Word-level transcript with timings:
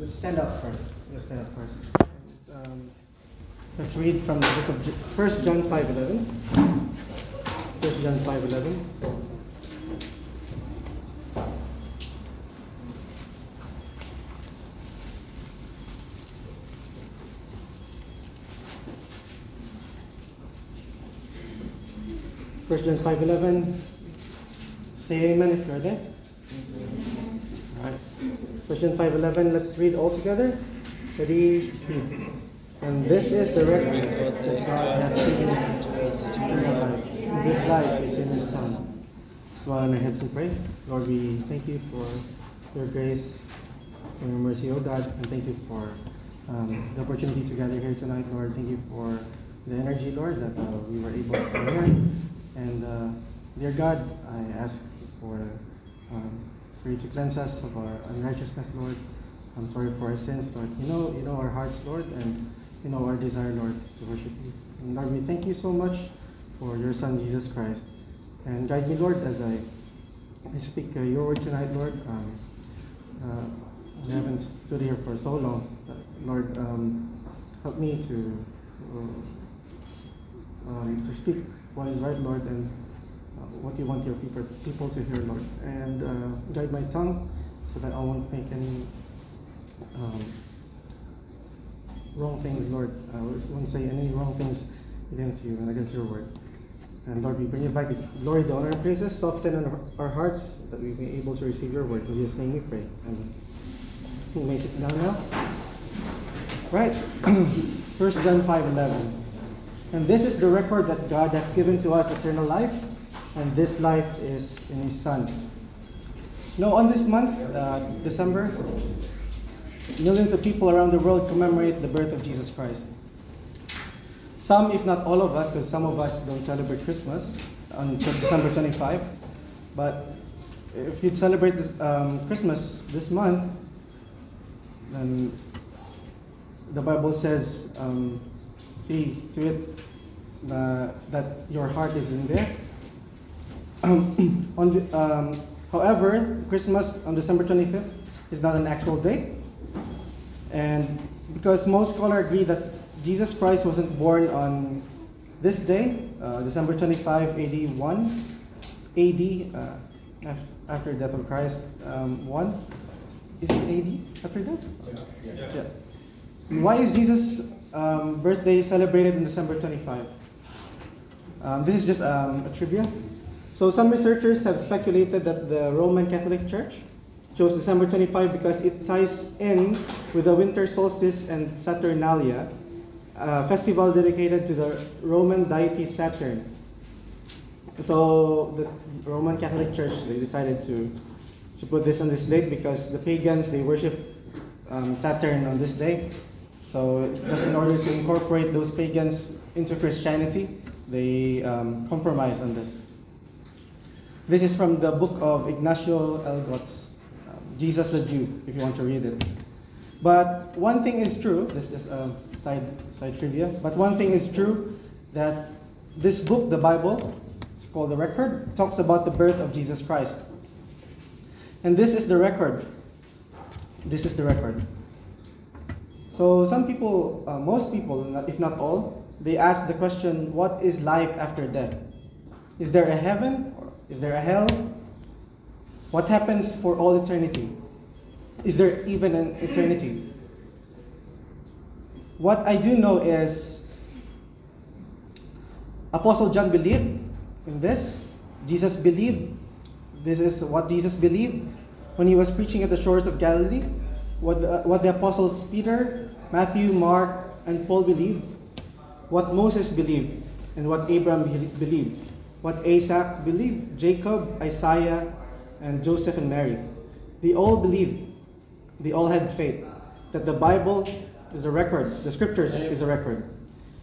let's 0.00 0.14
stand 0.14 0.38
up 0.38 0.62
first. 0.62 0.80
Let's 1.12 1.26
stand 1.26 1.40
up 1.40 1.54
first. 1.54 1.78
Um, 2.54 2.90
let's 3.78 3.94
read 3.96 4.22
from 4.22 4.40
the 4.40 4.46
book 4.46 4.68
of 4.70 4.82
J- 4.82 4.92
1 4.92 5.44
John 5.44 5.62
5.11. 5.64 6.24
1 7.82 8.02
John 8.02 8.18
5.11. 8.20 8.84
First 22.68 22.84
John 22.86 22.98
5.11. 22.98 23.80
Say 24.98 25.32
amen 25.32 25.50
if 25.50 25.66
you're 25.66 25.78
there. 25.78 26.00
John 28.76 28.96
5.11, 28.96 29.52
let's 29.52 29.76
read 29.78 29.94
all 29.94 30.10
together. 30.10 30.56
Read. 31.18 31.74
And 32.82 33.04
this 33.04 33.32
is 33.32 33.54
the 33.54 33.64
record 33.66 34.04
that 34.04 34.66
God 34.66 35.02
hath 35.02 35.16
given 35.16 35.48
us 35.50 36.36
eternal 36.36 36.80
life. 36.80 37.04
This 37.44 37.68
life 37.68 38.00
is 38.00 38.18
in 38.18 38.28
His 38.28 38.48
Son. 38.48 39.04
Smile 39.56 39.80
on 39.80 39.94
our 39.94 40.00
heads 40.00 40.20
and 40.20 40.32
pray. 40.32 40.50
Lord, 40.88 41.06
we 41.08 41.36
thank 41.48 41.68
you 41.68 41.80
for 41.90 42.06
your 42.78 42.86
grace 42.86 43.38
and 44.20 44.30
your 44.30 44.38
mercy, 44.38 44.70
oh 44.70 44.80
God, 44.80 45.04
and 45.04 45.26
thank 45.26 45.46
you 45.46 45.56
for 45.68 45.90
um, 46.48 46.92
the 46.94 47.02
opportunity 47.02 47.44
to 47.44 47.54
gather 47.54 47.78
here 47.78 47.94
tonight, 47.94 48.24
Lord. 48.32 48.54
Thank 48.54 48.70
you 48.70 48.80
for 48.88 49.18
the 49.66 49.76
energy, 49.76 50.12
Lord, 50.12 50.40
that 50.40 50.58
uh, 50.58 50.76
we 50.88 51.00
were 51.00 51.10
able 51.10 51.34
to 51.34 51.50
come 51.50 51.68
here. 51.68 51.82
And 52.56 52.84
uh, 52.84 53.08
dear 53.58 53.72
God, 53.72 54.08
I 54.30 54.58
ask 54.58 54.80
for 55.20 55.36
um, 56.12 56.49
for 56.82 56.90
you 56.90 56.96
to 56.96 57.06
cleanse 57.08 57.36
us 57.36 57.62
of 57.62 57.76
our 57.76 57.96
unrighteousness, 58.08 58.68
Lord. 58.74 58.96
I'm 59.56 59.70
sorry 59.70 59.92
for 59.98 60.10
our 60.10 60.16
sins, 60.16 60.54
Lord. 60.54 60.68
You 60.78 60.86
know, 60.86 61.12
you 61.16 61.22
know 61.22 61.36
our 61.36 61.48
hearts, 61.48 61.78
Lord, 61.84 62.06
and 62.12 62.50
you 62.82 62.90
know 62.90 63.04
our 63.04 63.16
desire, 63.16 63.52
Lord, 63.52 63.74
is 63.84 63.92
to 63.94 64.04
worship 64.04 64.32
you. 64.44 64.52
And 64.80 64.96
Lord, 64.96 65.12
we 65.12 65.20
thank 65.20 65.46
you 65.46 65.54
so 65.54 65.72
much 65.72 65.98
for 66.58 66.76
your 66.76 66.94
Son, 66.94 67.18
Jesus 67.18 67.48
Christ. 67.48 67.84
And 68.46 68.68
guide 68.68 68.88
me, 68.88 68.96
Lord, 68.96 69.22
as 69.24 69.42
I, 69.42 69.58
I 70.54 70.58
speak 70.58 70.96
uh, 70.96 71.00
your 71.00 71.26
word 71.26 71.42
tonight, 71.42 71.70
Lord. 71.72 71.92
Um, 72.08 72.38
uh, 73.22 74.10
I 74.10 74.14
haven't 74.14 74.38
stood 74.38 74.80
here 74.80 74.96
for 75.04 75.16
so 75.18 75.34
long. 75.34 75.76
Lord, 76.24 76.56
um, 76.56 77.10
help 77.62 77.76
me 77.76 78.02
to 78.08 78.44
uh, 78.96 80.70
um, 80.70 81.02
to 81.02 81.14
speak 81.14 81.36
what 81.74 81.88
is 81.88 81.98
right, 81.98 82.18
Lord, 82.18 82.42
and 82.42 82.70
what 83.62 83.78
you 83.78 83.84
want 83.84 84.04
your 84.04 84.14
people 84.16 84.42
people 84.64 84.88
to 84.88 85.02
hear, 85.04 85.16
Lord. 85.24 85.44
And 85.64 86.02
uh, 86.02 86.36
guide 86.52 86.72
my 86.72 86.82
tongue 86.92 87.30
so 87.72 87.80
that 87.80 87.92
I 87.92 87.98
won't 87.98 88.30
make 88.32 88.50
any 88.52 88.86
um, 89.96 90.24
wrong 92.16 92.42
things, 92.42 92.68
Lord. 92.68 92.90
I 93.14 93.20
won't 93.20 93.68
say 93.68 93.84
any 93.84 94.08
wrong 94.08 94.34
things 94.34 94.64
against 95.12 95.44
you 95.44 95.52
and 95.52 95.70
against 95.70 95.94
your 95.94 96.04
word. 96.04 96.26
And 97.06 97.22
Lord, 97.22 97.38
we 97.38 97.46
bring 97.46 97.62
you 97.62 97.70
back 97.70 97.88
the 97.88 97.94
glory, 98.22 98.42
the 98.42 98.54
honor, 98.54 98.68
and 98.68 98.82
praises. 98.82 99.16
Soften 99.16 99.54
our 99.98 100.08
hearts 100.08 100.58
that 100.70 100.80
we 100.80 100.92
be 100.92 101.16
able 101.16 101.34
to 101.36 101.44
receive 101.44 101.72
your 101.72 101.84
word. 101.84 102.06
In 102.06 102.14
Jesus' 102.14 102.38
name 102.38 102.52
we 102.52 102.60
pray. 102.60 102.84
Amen. 103.06 103.34
You 104.34 104.42
may 104.42 104.58
sit 104.58 104.78
down 104.80 104.96
now. 104.98 105.16
Right. 106.70 106.92
1 108.00 108.12
John 108.22 108.42
5 108.42 108.64
11. 108.64 109.24
And 109.92 110.06
this 110.06 110.24
is 110.24 110.38
the 110.38 110.46
record 110.46 110.86
that 110.86 111.10
God 111.10 111.32
hath 111.32 111.56
given 111.56 111.82
to 111.82 111.94
us 111.94 112.10
eternal 112.10 112.44
life, 112.44 112.74
and 113.36 113.54
this 113.54 113.80
life 113.80 114.18
is 114.20 114.58
in 114.70 114.82
His 114.82 115.00
Son. 115.00 115.26
Now, 116.58 116.74
on 116.74 116.88
this 116.88 117.06
month, 117.06 117.38
uh, 117.54 117.78
December, 118.02 118.50
millions 120.00 120.32
of 120.32 120.42
people 120.42 120.70
around 120.70 120.90
the 120.90 120.98
world 120.98 121.28
commemorate 121.28 121.80
the 121.80 121.88
birth 121.88 122.12
of 122.12 122.22
Jesus 122.22 122.50
Christ. 122.50 122.86
Some, 124.38 124.72
if 124.72 124.84
not 124.84 125.04
all 125.04 125.22
of 125.22 125.36
us, 125.36 125.50
because 125.50 125.68
some 125.68 125.84
of 125.86 126.00
us 126.00 126.20
don't 126.20 126.42
celebrate 126.42 126.82
Christmas 126.84 127.38
on 127.74 127.98
December 127.98 128.52
25, 128.52 129.00
but 129.76 130.06
if 130.76 131.02
you'd 131.04 131.16
celebrate 131.16 131.56
this, 131.56 131.72
um, 131.80 132.26
Christmas 132.26 132.82
this 132.88 133.10
month, 133.10 133.50
then 134.92 135.32
the 136.72 136.82
Bible 136.82 137.12
says, 137.12 137.72
um, 137.78 138.20
see 138.74 139.22
to 139.34 139.46
it 139.46 139.68
uh, 140.50 140.88
that 141.10 141.24
your 141.50 141.68
heart 141.68 141.92
is 141.92 142.10
in 142.10 142.26
there. 142.26 142.56
on 144.56 144.70
the, 144.70 144.96
um, 144.96 145.32
however, 145.72 146.42
Christmas 146.48 147.04
on 147.04 147.14
December 147.14 147.44
25th 147.44 147.92
is 148.30 148.42
not 148.42 148.56
an 148.56 148.66
actual 148.66 148.96
date. 148.96 149.30
And 150.52 150.98
because 151.34 151.66
most 151.66 151.94
scholars 151.94 152.26
agree 152.26 152.44
that 152.44 152.64
Jesus 153.02 153.32
Christ 153.34 153.64
wasn't 153.66 153.98
born 153.98 154.28
on 154.28 154.82
this 155.42 155.58
day, 155.58 155.98
uh, 156.20 156.42
December 156.42 156.76
25, 156.76 157.38
AD 157.38 157.78
1, 157.78 158.24
AD, 158.96 159.54
uh, 159.54 160.34
after 160.68 160.92
death 160.92 161.14
of 161.14 161.26
Christ, 161.26 161.60
um, 161.84 162.26
1. 162.26 162.66
Is 163.40 163.50
it 163.50 163.56
AD 163.56 164.24
after 164.24 164.42
that? 164.42 164.58
Yeah. 165.24 165.50
yeah. 165.54 166.60
Why 166.60 166.76
is 166.76 166.92
Jesus' 166.92 167.42
um, 167.72 168.20
birthday 168.20 168.60
celebrated 168.62 169.16
on 169.16 169.24
December 169.24 169.58
25? 169.58 170.06
Um, 171.42 171.64
this 171.64 171.74
is 171.74 171.86
just 171.86 172.02
um, 172.02 172.44
a 172.44 172.54
trivia. 172.54 172.86
So 173.60 173.70
some 173.70 173.90
researchers 173.90 174.42
have 174.44 174.58
speculated 174.58 175.22
that 175.26 175.50
the 175.50 175.70
Roman 175.70 176.08
Catholic 176.08 176.48
Church 176.48 176.80
chose 177.36 177.52
December 177.52 177.84
25 177.84 178.32
because 178.32 178.64
it 178.64 178.86
ties 178.86 179.36
in 179.36 179.76
with 180.14 180.24
the 180.24 180.34
winter 180.34 180.66
solstice 180.66 181.28
and 181.28 181.54
Saturnalia, 181.54 182.48
a 183.16 183.46
festival 183.48 183.92
dedicated 183.92 184.46
to 184.46 184.54
the 184.54 184.80
Roman 185.02 185.46
deity 185.46 185.84
Saturn. 185.84 186.42
So 187.80 188.54
the 188.56 188.66
Roman 189.04 189.36
Catholic 189.36 189.74
Church 189.74 189.92
they 190.08 190.18
decided 190.18 190.62
to 190.62 190.90
to 191.58 191.66
put 191.66 191.84
this 191.84 192.00
on 192.00 192.08
this 192.08 192.24
date 192.24 192.48
because 192.48 192.90
the 192.90 192.98
pagans 192.98 193.50
they 193.50 193.60
worship 193.60 193.92
um, 194.70 194.96
Saturn 194.96 195.44
on 195.44 195.58
this 195.58 195.74
day. 195.74 196.08
So 196.64 197.14
just 197.28 197.46
in 197.46 197.54
order 197.54 197.76
to 197.76 197.92
incorporate 197.92 198.54
those 198.54 198.70
pagans 198.70 199.32
into 199.54 199.76
Christianity, 199.76 200.48
they 200.88 201.42
um, 201.44 201.86
compromise 201.88 202.40
on 202.40 202.54
this. 202.54 202.78
This 204.30 204.44
is 204.44 204.54
from 204.54 204.78
the 204.78 204.92
book 204.92 205.18
of 205.20 205.48
Ignacio 205.48 206.22
Elgot, 206.22 206.70
um, 207.26 207.42
Jesus 207.58 207.90
the 207.90 208.04
Jew, 208.06 208.30
if 208.46 208.54
you 208.54 208.62
want 208.62 208.76
to 208.76 208.84
read 208.84 209.04
it. 209.04 209.24
But 210.04 210.56
one 210.56 210.84
thing 210.84 211.00
is 211.00 211.18
true, 211.18 211.46
this 211.50 211.68
is 211.72 211.88
a 211.88 212.14
side, 212.38 212.62
side 212.94 213.18
trivia, 213.18 213.48
but 213.60 213.76
one 213.76 213.98
thing 213.98 214.12
is 214.12 214.30
true 214.30 214.78
that 215.14 215.50
this 215.96 216.20
book, 216.20 216.48
the 216.48 216.56
Bible, 216.56 217.20
it's 217.54 217.66
called 217.66 217.90
the 217.90 217.96
Record, 217.96 218.54
talks 218.54 218.78
about 218.78 219.04
the 219.04 219.10
birth 219.10 219.40
of 219.40 219.52
Jesus 219.52 219.82
Christ. 219.82 220.18
And 221.64 221.76
this 221.76 221.92
is 221.92 222.06
the 222.06 222.16
record. 222.16 222.64
This 223.86 224.06
is 224.06 224.14
the 224.14 224.22
record. 224.22 224.62
So 226.08 226.44
some 226.44 226.68
people, 226.68 227.24
uh, 227.26 227.40
most 227.40 227.72
people, 227.72 228.06
if 228.28 228.38
not 228.38 228.60
all, 228.60 229.04
they 229.20 229.36
ask 229.36 229.66
the 229.66 229.74
question, 229.74 230.32
what 230.32 230.62
is 230.62 230.80
life 230.82 231.10
after 231.18 231.48
death? 231.48 231.74
Is 232.60 232.70
there 232.70 232.84
a 232.84 232.94
heaven? 232.94 233.56
Is 233.90 233.98
there 233.98 234.14
a 234.14 234.20
hell? 234.20 234.46
What 235.90 236.08
happens 236.08 236.54
for 236.54 236.78
all 236.78 237.02
eternity? 237.02 237.50
Is 238.44 238.56
there 238.56 238.86
even 238.86 239.14
an 239.14 239.34
eternity? 239.42 240.12
What 242.18 242.46
I 242.46 242.54
do 242.56 242.76
know 242.76 242.98
is 242.98 243.66
Apostle 245.92 246.30
John 246.30 246.50
believed 246.50 247.02
in 247.46 247.60
this. 247.60 248.00
Jesus 248.46 248.76
believed. 248.76 249.36
This 250.04 250.20
is 250.20 250.44
what 250.44 250.68
Jesus 250.68 250.94
believed 250.94 251.50
when 251.96 252.06
he 252.06 252.14
was 252.14 252.30
preaching 252.30 252.62
at 252.62 252.70
the 252.70 252.80
shores 252.80 253.06
of 253.06 253.18
Galilee. 253.18 253.64
What 254.20 254.40
the, 254.40 254.62
what 254.62 254.82
the 254.82 254.90
apostles 254.90 255.44
Peter, 255.44 256.08
Matthew, 256.30 256.72
Mark, 256.72 257.24
and 257.46 257.66
Paul 257.66 257.82
believed. 257.82 258.22
What 259.08 259.34
Moses 259.34 259.70
believed 259.70 260.22
and 260.56 260.68
what 260.68 260.88
Abraham 260.90 261.24
believed. 261.58 262.09
What 262.42 262.66
Isaac 262.66 263.24
believed, 263.24 263.78
Jacob, 263.78 264.40
Isaiah, 264.42 265.12
and 265.60 265.84
Joseph 265.84 266.16
and 266.16 266.30
Mary. 266.30 266.58
They 267.20 267.34
all 267.34 267.56
believed. 267.56 268.08
They 268.80 268.92
all 268.92 269.08
had 269.08 269.32
faith 269.32 269.64
that 270.12 270.24
the 270.24 270.32
Bible 270.32 270.88
is 271.34 271.44
a 271.44 271.50
record, 271.50 272.02
the 272.02 272.10
scriptures 272.10 272.54
is 272.54 272.82
a 272.82 272.86
record, 272.86 273.28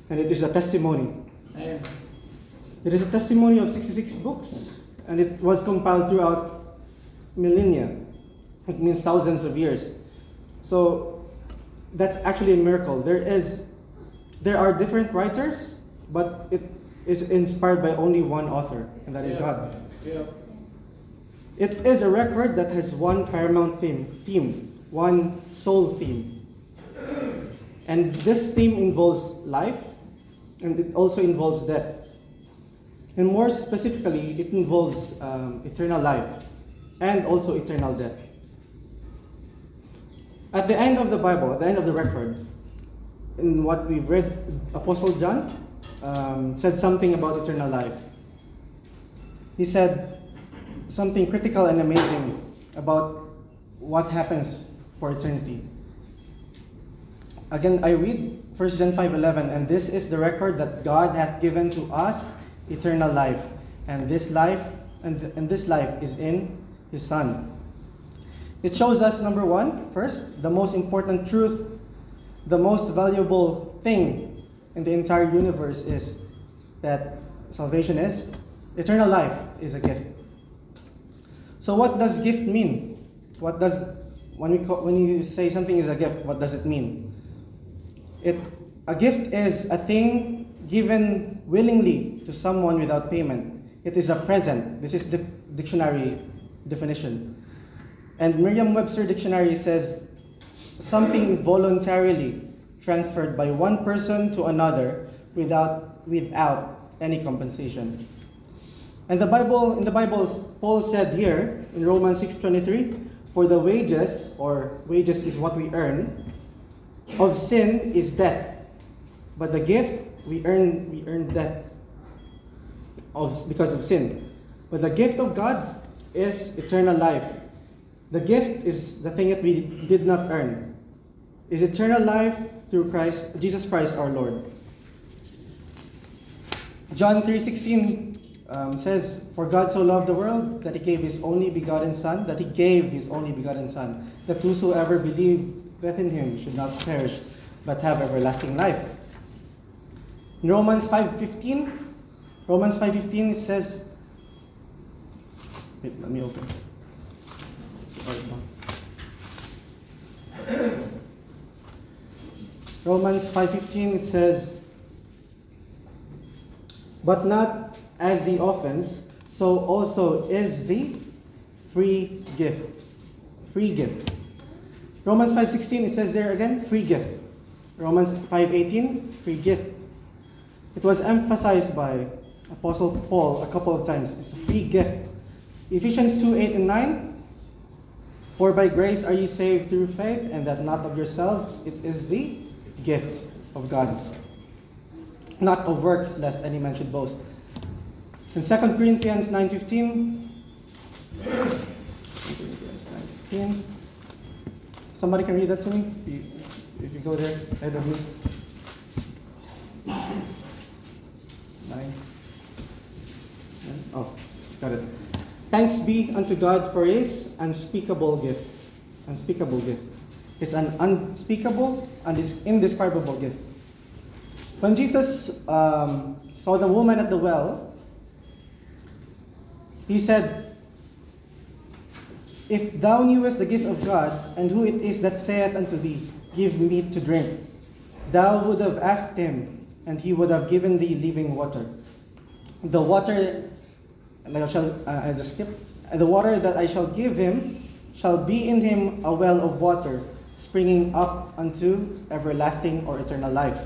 and 0.09 0.19
it 0.19 0.31
is 0.31 0.41
a 0.41 0.51
testimony. 0.51 1.13
It 1.55 2.93
is 2.93 3.05
a 3.05 3.11
testimony 3.11 3.59
of 3.59 3.69
66 3.69 4.15
books, 4.15 4.75
and 5.07 5.19
it 5.19 5.39
was 5.41 5.61
compiled 5.63 6.09
throughout 6.09 6.79
millennia. 7.35 7.95
It 8.67 8.79
means 8.79 9.03
thousands 9.03 9.43
of 9.43 9.57
years. 9.57 9.95
So 10.61 11.29
that's 11.93 12.17
actually 12.17 12.53
a 12.53 12.57
miracle. 12.57 13.01
There 13.01 13.17
is 13.17 13.67
there 14.41 14.57
are 14.57 14.73
different 14.73 15.11
writers, 15.13 15.75
but 16.11 16.47
it 16.51 16.61
is 17.07 17.31
inspired 17.31 17.81
by 17.81 17.95
only 17.95 18.21
one 18.21 18.49
author, 18.49 18.87
and 19.07 19.15
that 19.15 19.25
is 19.25 19.35
Yeah. 19.35 19.41
God. 19.41 19.75
Yeah. 20.05 20.21
It 21.57 21.85
is 21.87 22.03
a 22.03 22.09
record 22.09 22.55
that 22.55 22.71
has 22.71 22.93
one 22.93 23.25
paramount 23.25 23.79
theme, 23.79 24.05
theme 24.25 24.67
one 24.91 25.41
soul 25.51 25.89
theme. 25.95 26.45
And 27.87 28.15
this 28.15 28.53
theme 28.53 28.77
involves 28.77 29.31
life 29.45 29.83
and 30.61 30.79
it 30.79 30.95
also 30.95 31.21
involves 31.21 31.63
death. 31.63 31.95
And 33.15 33.27
more 33.27 33.49
specifically, 33.49 34.39
it 34.39 34.49
involves 34.53 35.19
um, 35.21 35.61
eternal 35.65 36.01
life 36.01 36.45
and 36.99 37.25
also 37.25 37.55
eternal 37.55 37.93
death. 37.93 38.19
At 40.53 40.67
the 40.67 40.75
end 40.75 40.97
of 40.97 41.09
the 41.09 41.17
Bible, 41.17 41.53
at 41.53 41.59
the 41.59 41.65
end 41.65 41.77
of 41.77 41.85
the 41.85 41.91
record, 41.91 42.45
in 43.37 43.63
what 43.63 43.87
we've 43.87 44.07
read, 44.09 44.37
Apostle 44.73 45.13
John 45.17 45.51
um, 46.03 46.55
said 46.57 46.77
something 46.77 47.13
about 47.13 47.41
eternal 47.41 47.69
life. 47.69 47.93
He 49.57 49.65
said 49.65 50.21
something 50.87 51.29
critical 51.29 51.65
and 51.65 51.81
amazing 51.81 52.41
about 52.75 53.29
what 53.79 54.09
happens 54.09 54.69
for 54.99 55.11
eternity. 55.11 55.61
Again, 57.51 57.83
I 57.83 57.91
read 57.91 58.43
1 58.57 58.69
John 58.77 58.91
5:11, 58.91 59.49
and 59.49 59.67
this 59.67 59.89
is 59.89 60.09
the 60.09 60.17
record 60.17 60.57
that 60.57 60.83
God 60.83 61.15
hath 61.15 61.41
given 61.41 61.69
to 61.71 61.87
us 61.93 62.31
eternal 62.69 63.11
life, 63.11 63.39
and 63.87 64.09
this 64.09 64.29
life 64.31 64.61
and, 65.03 65.21
and 65.37 65.47
this 65.47 65.67
life 65.67 66.01
is 66.01 66.17
in 66.19 66.57
His 66.91 67.05
Son. 67.05 67.51
It 68.63 68.75
shows 68.75 69.01
us 69.01 69.21
number 69.21 69.45
one, 69.45 69.91
first, 69.93 70.41
the 70.41 70.49
most 70.49 70.73
important 70.75 71.29
truth, 71.29 71.79
the 72.47 72.57
most 72.57 72.93
valuable 72.93 73.79
thing 73.83 74.26
in 74.77 74.83
the 74.83 74.93
entire 74.93 75.25
universe 75.25 75.83
is 75.85 76.19
that 76.81 77.17
salvation 77.49 77.97
is 77.97 78.29
eternal 78.77 79.09
life 79.09 79.33
is 79.59 79.73
a 79.73 79.79
gift. 79.79 80.05
So 81.57 81.75
what 81.75 81.97
does 81.97 82.21
gift 82.21 82.43
mean? 82.43 82.93
What 83.39 83.59
does 83.59 83.81
when 84.37 84.51
we 84.51 84.59
call, 84.59 84.85
when 84.85 84.95
you 84.95 85.23
say 85.23 85.49
something 85.49 85.77
is 85.77 85.87
a 85.89 85.95
gift, 85.95 86.23
what 86.23 86.39
does 86.39 86.53
it 86.53 86.63
mean? 86.65 87.11
It 88.21 88.37
a 88.87 88.93
gift 88.93 89.33
is 89.33 89.65
a 89.71 89.77
thing 89.77 90.53
given 90.67 91.41
willingly 91.47 92.21
to 92.25 92.31
someone 92.31 92.79
without 92.79 93.09
payment. 93.09 93.65
It 93.83 93.97
is 93.97 94.11
a 94.11 94.15
present. 94.15 94.79
This 94.79 94.93
is 94.93 95.09
the 95.09 95.17
dictionary 95.57 96.21
definition. 96.67 97.43
And 98.19 98.39
Merriam-Webster 98.39 99.05
dictionary 99.07 99.55
says 99.55 100.03
something 100.79 101.43
voluntarily 101.43 102.46
transferred 102.81 103.35
by 103.35 103.51
one 103.51 103.83
person 103.83 104.31
to 104.31 104.45
another 104.45 105.07
without 105.35 106.07
without 106.07 106.91
any 107.01 107.23
compensation. 107.23 108.07
And 109.09 109.21
the 109.21 109.27
Bible 109.27 109.77
in 109.77 109.85
the 109.85 109.91
Bible 109.91 110.25
Paul 110.61 110.81
said 110.81 111.13
here 111.13 111.65
in 111.75 111.85
Romans 111.85 112.21
6:23, 112.21 112.97
for 113.33 113.47
the 113.47 113.59
wages 113.59 114.33
or 114.37 114.77
wages 114.87 115.23
is 115.23 115.37
what 115.37 115.55
we 115.55 115.69
earn 115.73 116.09
of 117.19 117.35
sin 117.35 117.93
is 117.93 118.11
death. 118.11 118.65
But 119.37 119.51
the 119.51 119.61
gift 119.61 120.03
we 120.27 120.43
earn 120.45 120.89
we 120.91 121.03
earn 121.07 121.27
death 121.29 121.63
of 123.15 123.33
because 123.47 123.73
of 123.73 123.83
sin. 123.83 124.29
But 124.69 124.81
the 124.81 124.91
gift 124.91 125.19
of 125.19 125.35
God 125.35 125.79
is 126.13 126.57
eternal 126.57 126.97
life 126.97 127.23
the 128.11 128.21
gift 128.21 128.63
is 128.63 129.03
the 129.03 129.11
thing 129.11 129.29
that 129.29 129.43
we 129.43 129.61
did 129.87 130.05
not 130.05 130.31
earn. 130.31 130.66
Is 131.49 131.61
eternal 131.61 132.01
life 132.03 132.37
through 132.69 132.91
Christ, 132.91 133.29
Jesus 133.39 133.65
Christ 133.65 133.97
our 133.97 134.09
Lord. 134.09 134.43
John 136.95 137.21
3:16 137.21 138.17
um, 138.49 138.77
says, 138.77 139.23
"For 139.35 139.45
God 139.45 139.71
so 139.71 139.81
loved 139.81 140.07
the 140.07 140.13
world 140.13 140.63
that 140.63 140.73
He 140.73 140.79
gave 140.79 140.99
His 140.99 141.23
only 141.23 141.49
begotten 141.49 141.93
Son, 141.93 142.27
that 142.27 142.39
He 142.39 142.45
gave 142.45 142.91
His 142.91 143.07
only 143.09 143.31
begotten 143.31 143.69
Son, 143.69 144.11
that 144.27 144.41
whosoever 144.41 144.99
believeth 144.99 145.99
in 145.99 146.09
Him 146.09 146.37
should 146.37 146.55
not 146.55 146.79
perish, 146.79 147.19
but 147.65 147.81
have 147.81 148.01
everlasting 148.01 148.57
life." 148.57 148.83
In 150.43 150.49
Romans 150.49 150.87
5:15, 150.87 151.71
Romans 152.47 152.77
5:15 152.77 153.31
it 153.31 153.35
says, 153.35 153.83
wait, 155.83 155.99
let 156.01 156.11
me 156.11 156.21
open. 156.21 156.43
Romans 162.87 163.27
5:15 163.27 163.95
it 163.95 164.05
says 164.05 164.55
but 167.03 167.25
not 167.25 167.77
as 167.99 168.23
the 168.23 168.41
offense 168.41 169.03
so 169.29 169.59
also 169.59 170.23
is 170.29 170.67
the 170.67 170.95
free 171.73 172.23
gift 172.37 172.63
free 173.51 173.75
gift. 173.75 174.11
Romans 175.03 175.33
5:16 175.33 175.83
it 175.83 175.93
says 175.93 176.13
there 176.13 176.31
again 176.31 176.63
free 176.63 176.83
gift. 176.83 177.09
Romans 177.75 178.13
5:18 178.31 179.11
free 179.23 179.35
gift. 179.35 179.67
It 180.75 180.83
was 180.83 181.01
emphasized 181.01 181.75
by 181.75 182.07
apostle 182.51 183.03
Paul 183.09 183.43
a 183.43 183.47
couple 183.47 183.75
of 183.75 183.85
times. 183.85 184.13
It's 184.13 184.31
a 184.31 184.39
free 184.47 184.63
gift. 184.63 185.09
Ephesians 185.71 186.23
2:8 186.23 186.55
and 186.55 186.67
9 186.67 187.13
for 188.37 188.53
by 188.53 188.69
grace 188.69 189.03
are 189.03 189.13
ye 189.13 189.27
saved 189.27 189.69
through 189.69 189.87
faith, 189.87 190.29
and 190.31 190.45
that 190.45 190.63
not 190.63 190.85
of 190.85 190.95
yourselves, 190.95 191.65
it 191.65 191.73
is 191.83 192.07
the 192.07 192.46
gift 192.87 193.27
of 193.53 193.69
God. 193.69 193.91
Not 195.41 195.67
of 195.67 195.83
works, 195.83 196.17
lest 196.17 196.43
any 196.47 196.57
man 196.57 196.73
should 196.73 196.89
boast. 196.89 197.19
In 198.33 198.41
2 198.41 198.57
Corinthians 198.79 199.27
9.15, 199.27 200.29
9.15, 203.29 203.61
somebody 204.95 205.25
can 205.25 205.35
read 205.35 205.49
that 205.49 205.59
to 205.61 205.69
me? 205.69 206.23
If 206.81 206.93
you 206.93 206.99
go 207.01 207.15
there, 207.15 207.35
ahead 207.59 207.75
of 207.75 207.85
me. 207.85 207.97
9. 211.69 211.93
Oh, 213.95 214.13
got 214.61 214.71
it. 214.71 214.83
Thanks 215.51 215.79
be 215.81 216.13
unto 216.15 216.35
God 216.35 216.71
for 216.71 216.85
his 216.85 217.35
unspeakable 217.39 218.17
gift. 218.17 218.47
Unspeakable 219.07 219.59
gift. 219.61 219.83
It's 220.39 220.53
an 220.53 220.73
unspeakable 220.79 221.87
and 222.05 222.17
indescribable 222.45 223.17
gift. 223.19 223.39
When 224.59 224.75
Jesus 224.75 225.41
um, 225.47 226.17
saw 226.31 226.57
the 226.57 226.67
woman 226.67 226.99
at 226.99 227.09
the 227.09 227.17
well, 227.17 227.73
he 229.87 229.99
said, 229.99 230.55
If 232.49 232.79
thou 232.81 233.03
knewest 233.03 233.39
the 233.39 233.45
gift 233.45 233.65
of 233.65 233.83
God, 233.85 234.37
and 234.37 234.49
who 234.49 234.65
it 234.65 234.75
is 234.75 235.01
that 235.01 235.17
saith 235.17 235.55
unto 235.55 235.77
thee, 235.77 236.07
Give 236.35 236.59
me 236.59 236.89
to 236.91 237.01
drink, 237.01 237.39
thou 238.11 238.43
would 238.45 238.61
have 238.61 238.77
asked 238.79 239.17
him, 239.17 239.65
and 239.85 239.99
he 239.99 240.13
would 240.13 240.29
have 240.29 240.49
given 240.49 240.77
thee 240.77 240.95
living 240.95 241.35
water. 241.35 241.65
The 242.63 242.81
water 242.81 243.47
I 244.35 244.47
shall 244.47 244.71
uh, 244.85 245.01
I 245.05 245.13
just 245.13 245.35
skip. 245.35 245.47
The 245.93 246.05
water 246.05 246.39
that 246.39 246.57
I 246.57 246.65
shall 246.65 246.87
give 246.87 247.15
him 247.15 247.63
shall 247.95 248.17
be 248.17 248.49
in 248.49 248.61
him 248.61 249.05
a 249.05 249.13
well 249.13 249.39
of 249.39 249.61
water, 249.61 250.01
springing 250.37 250.93
up 250.95 251.33
unto 251.37 251.99
everlasting 252.11 252.85
or 252.85 252.99
eternal 252.99 253.31
life. 253.31 253.57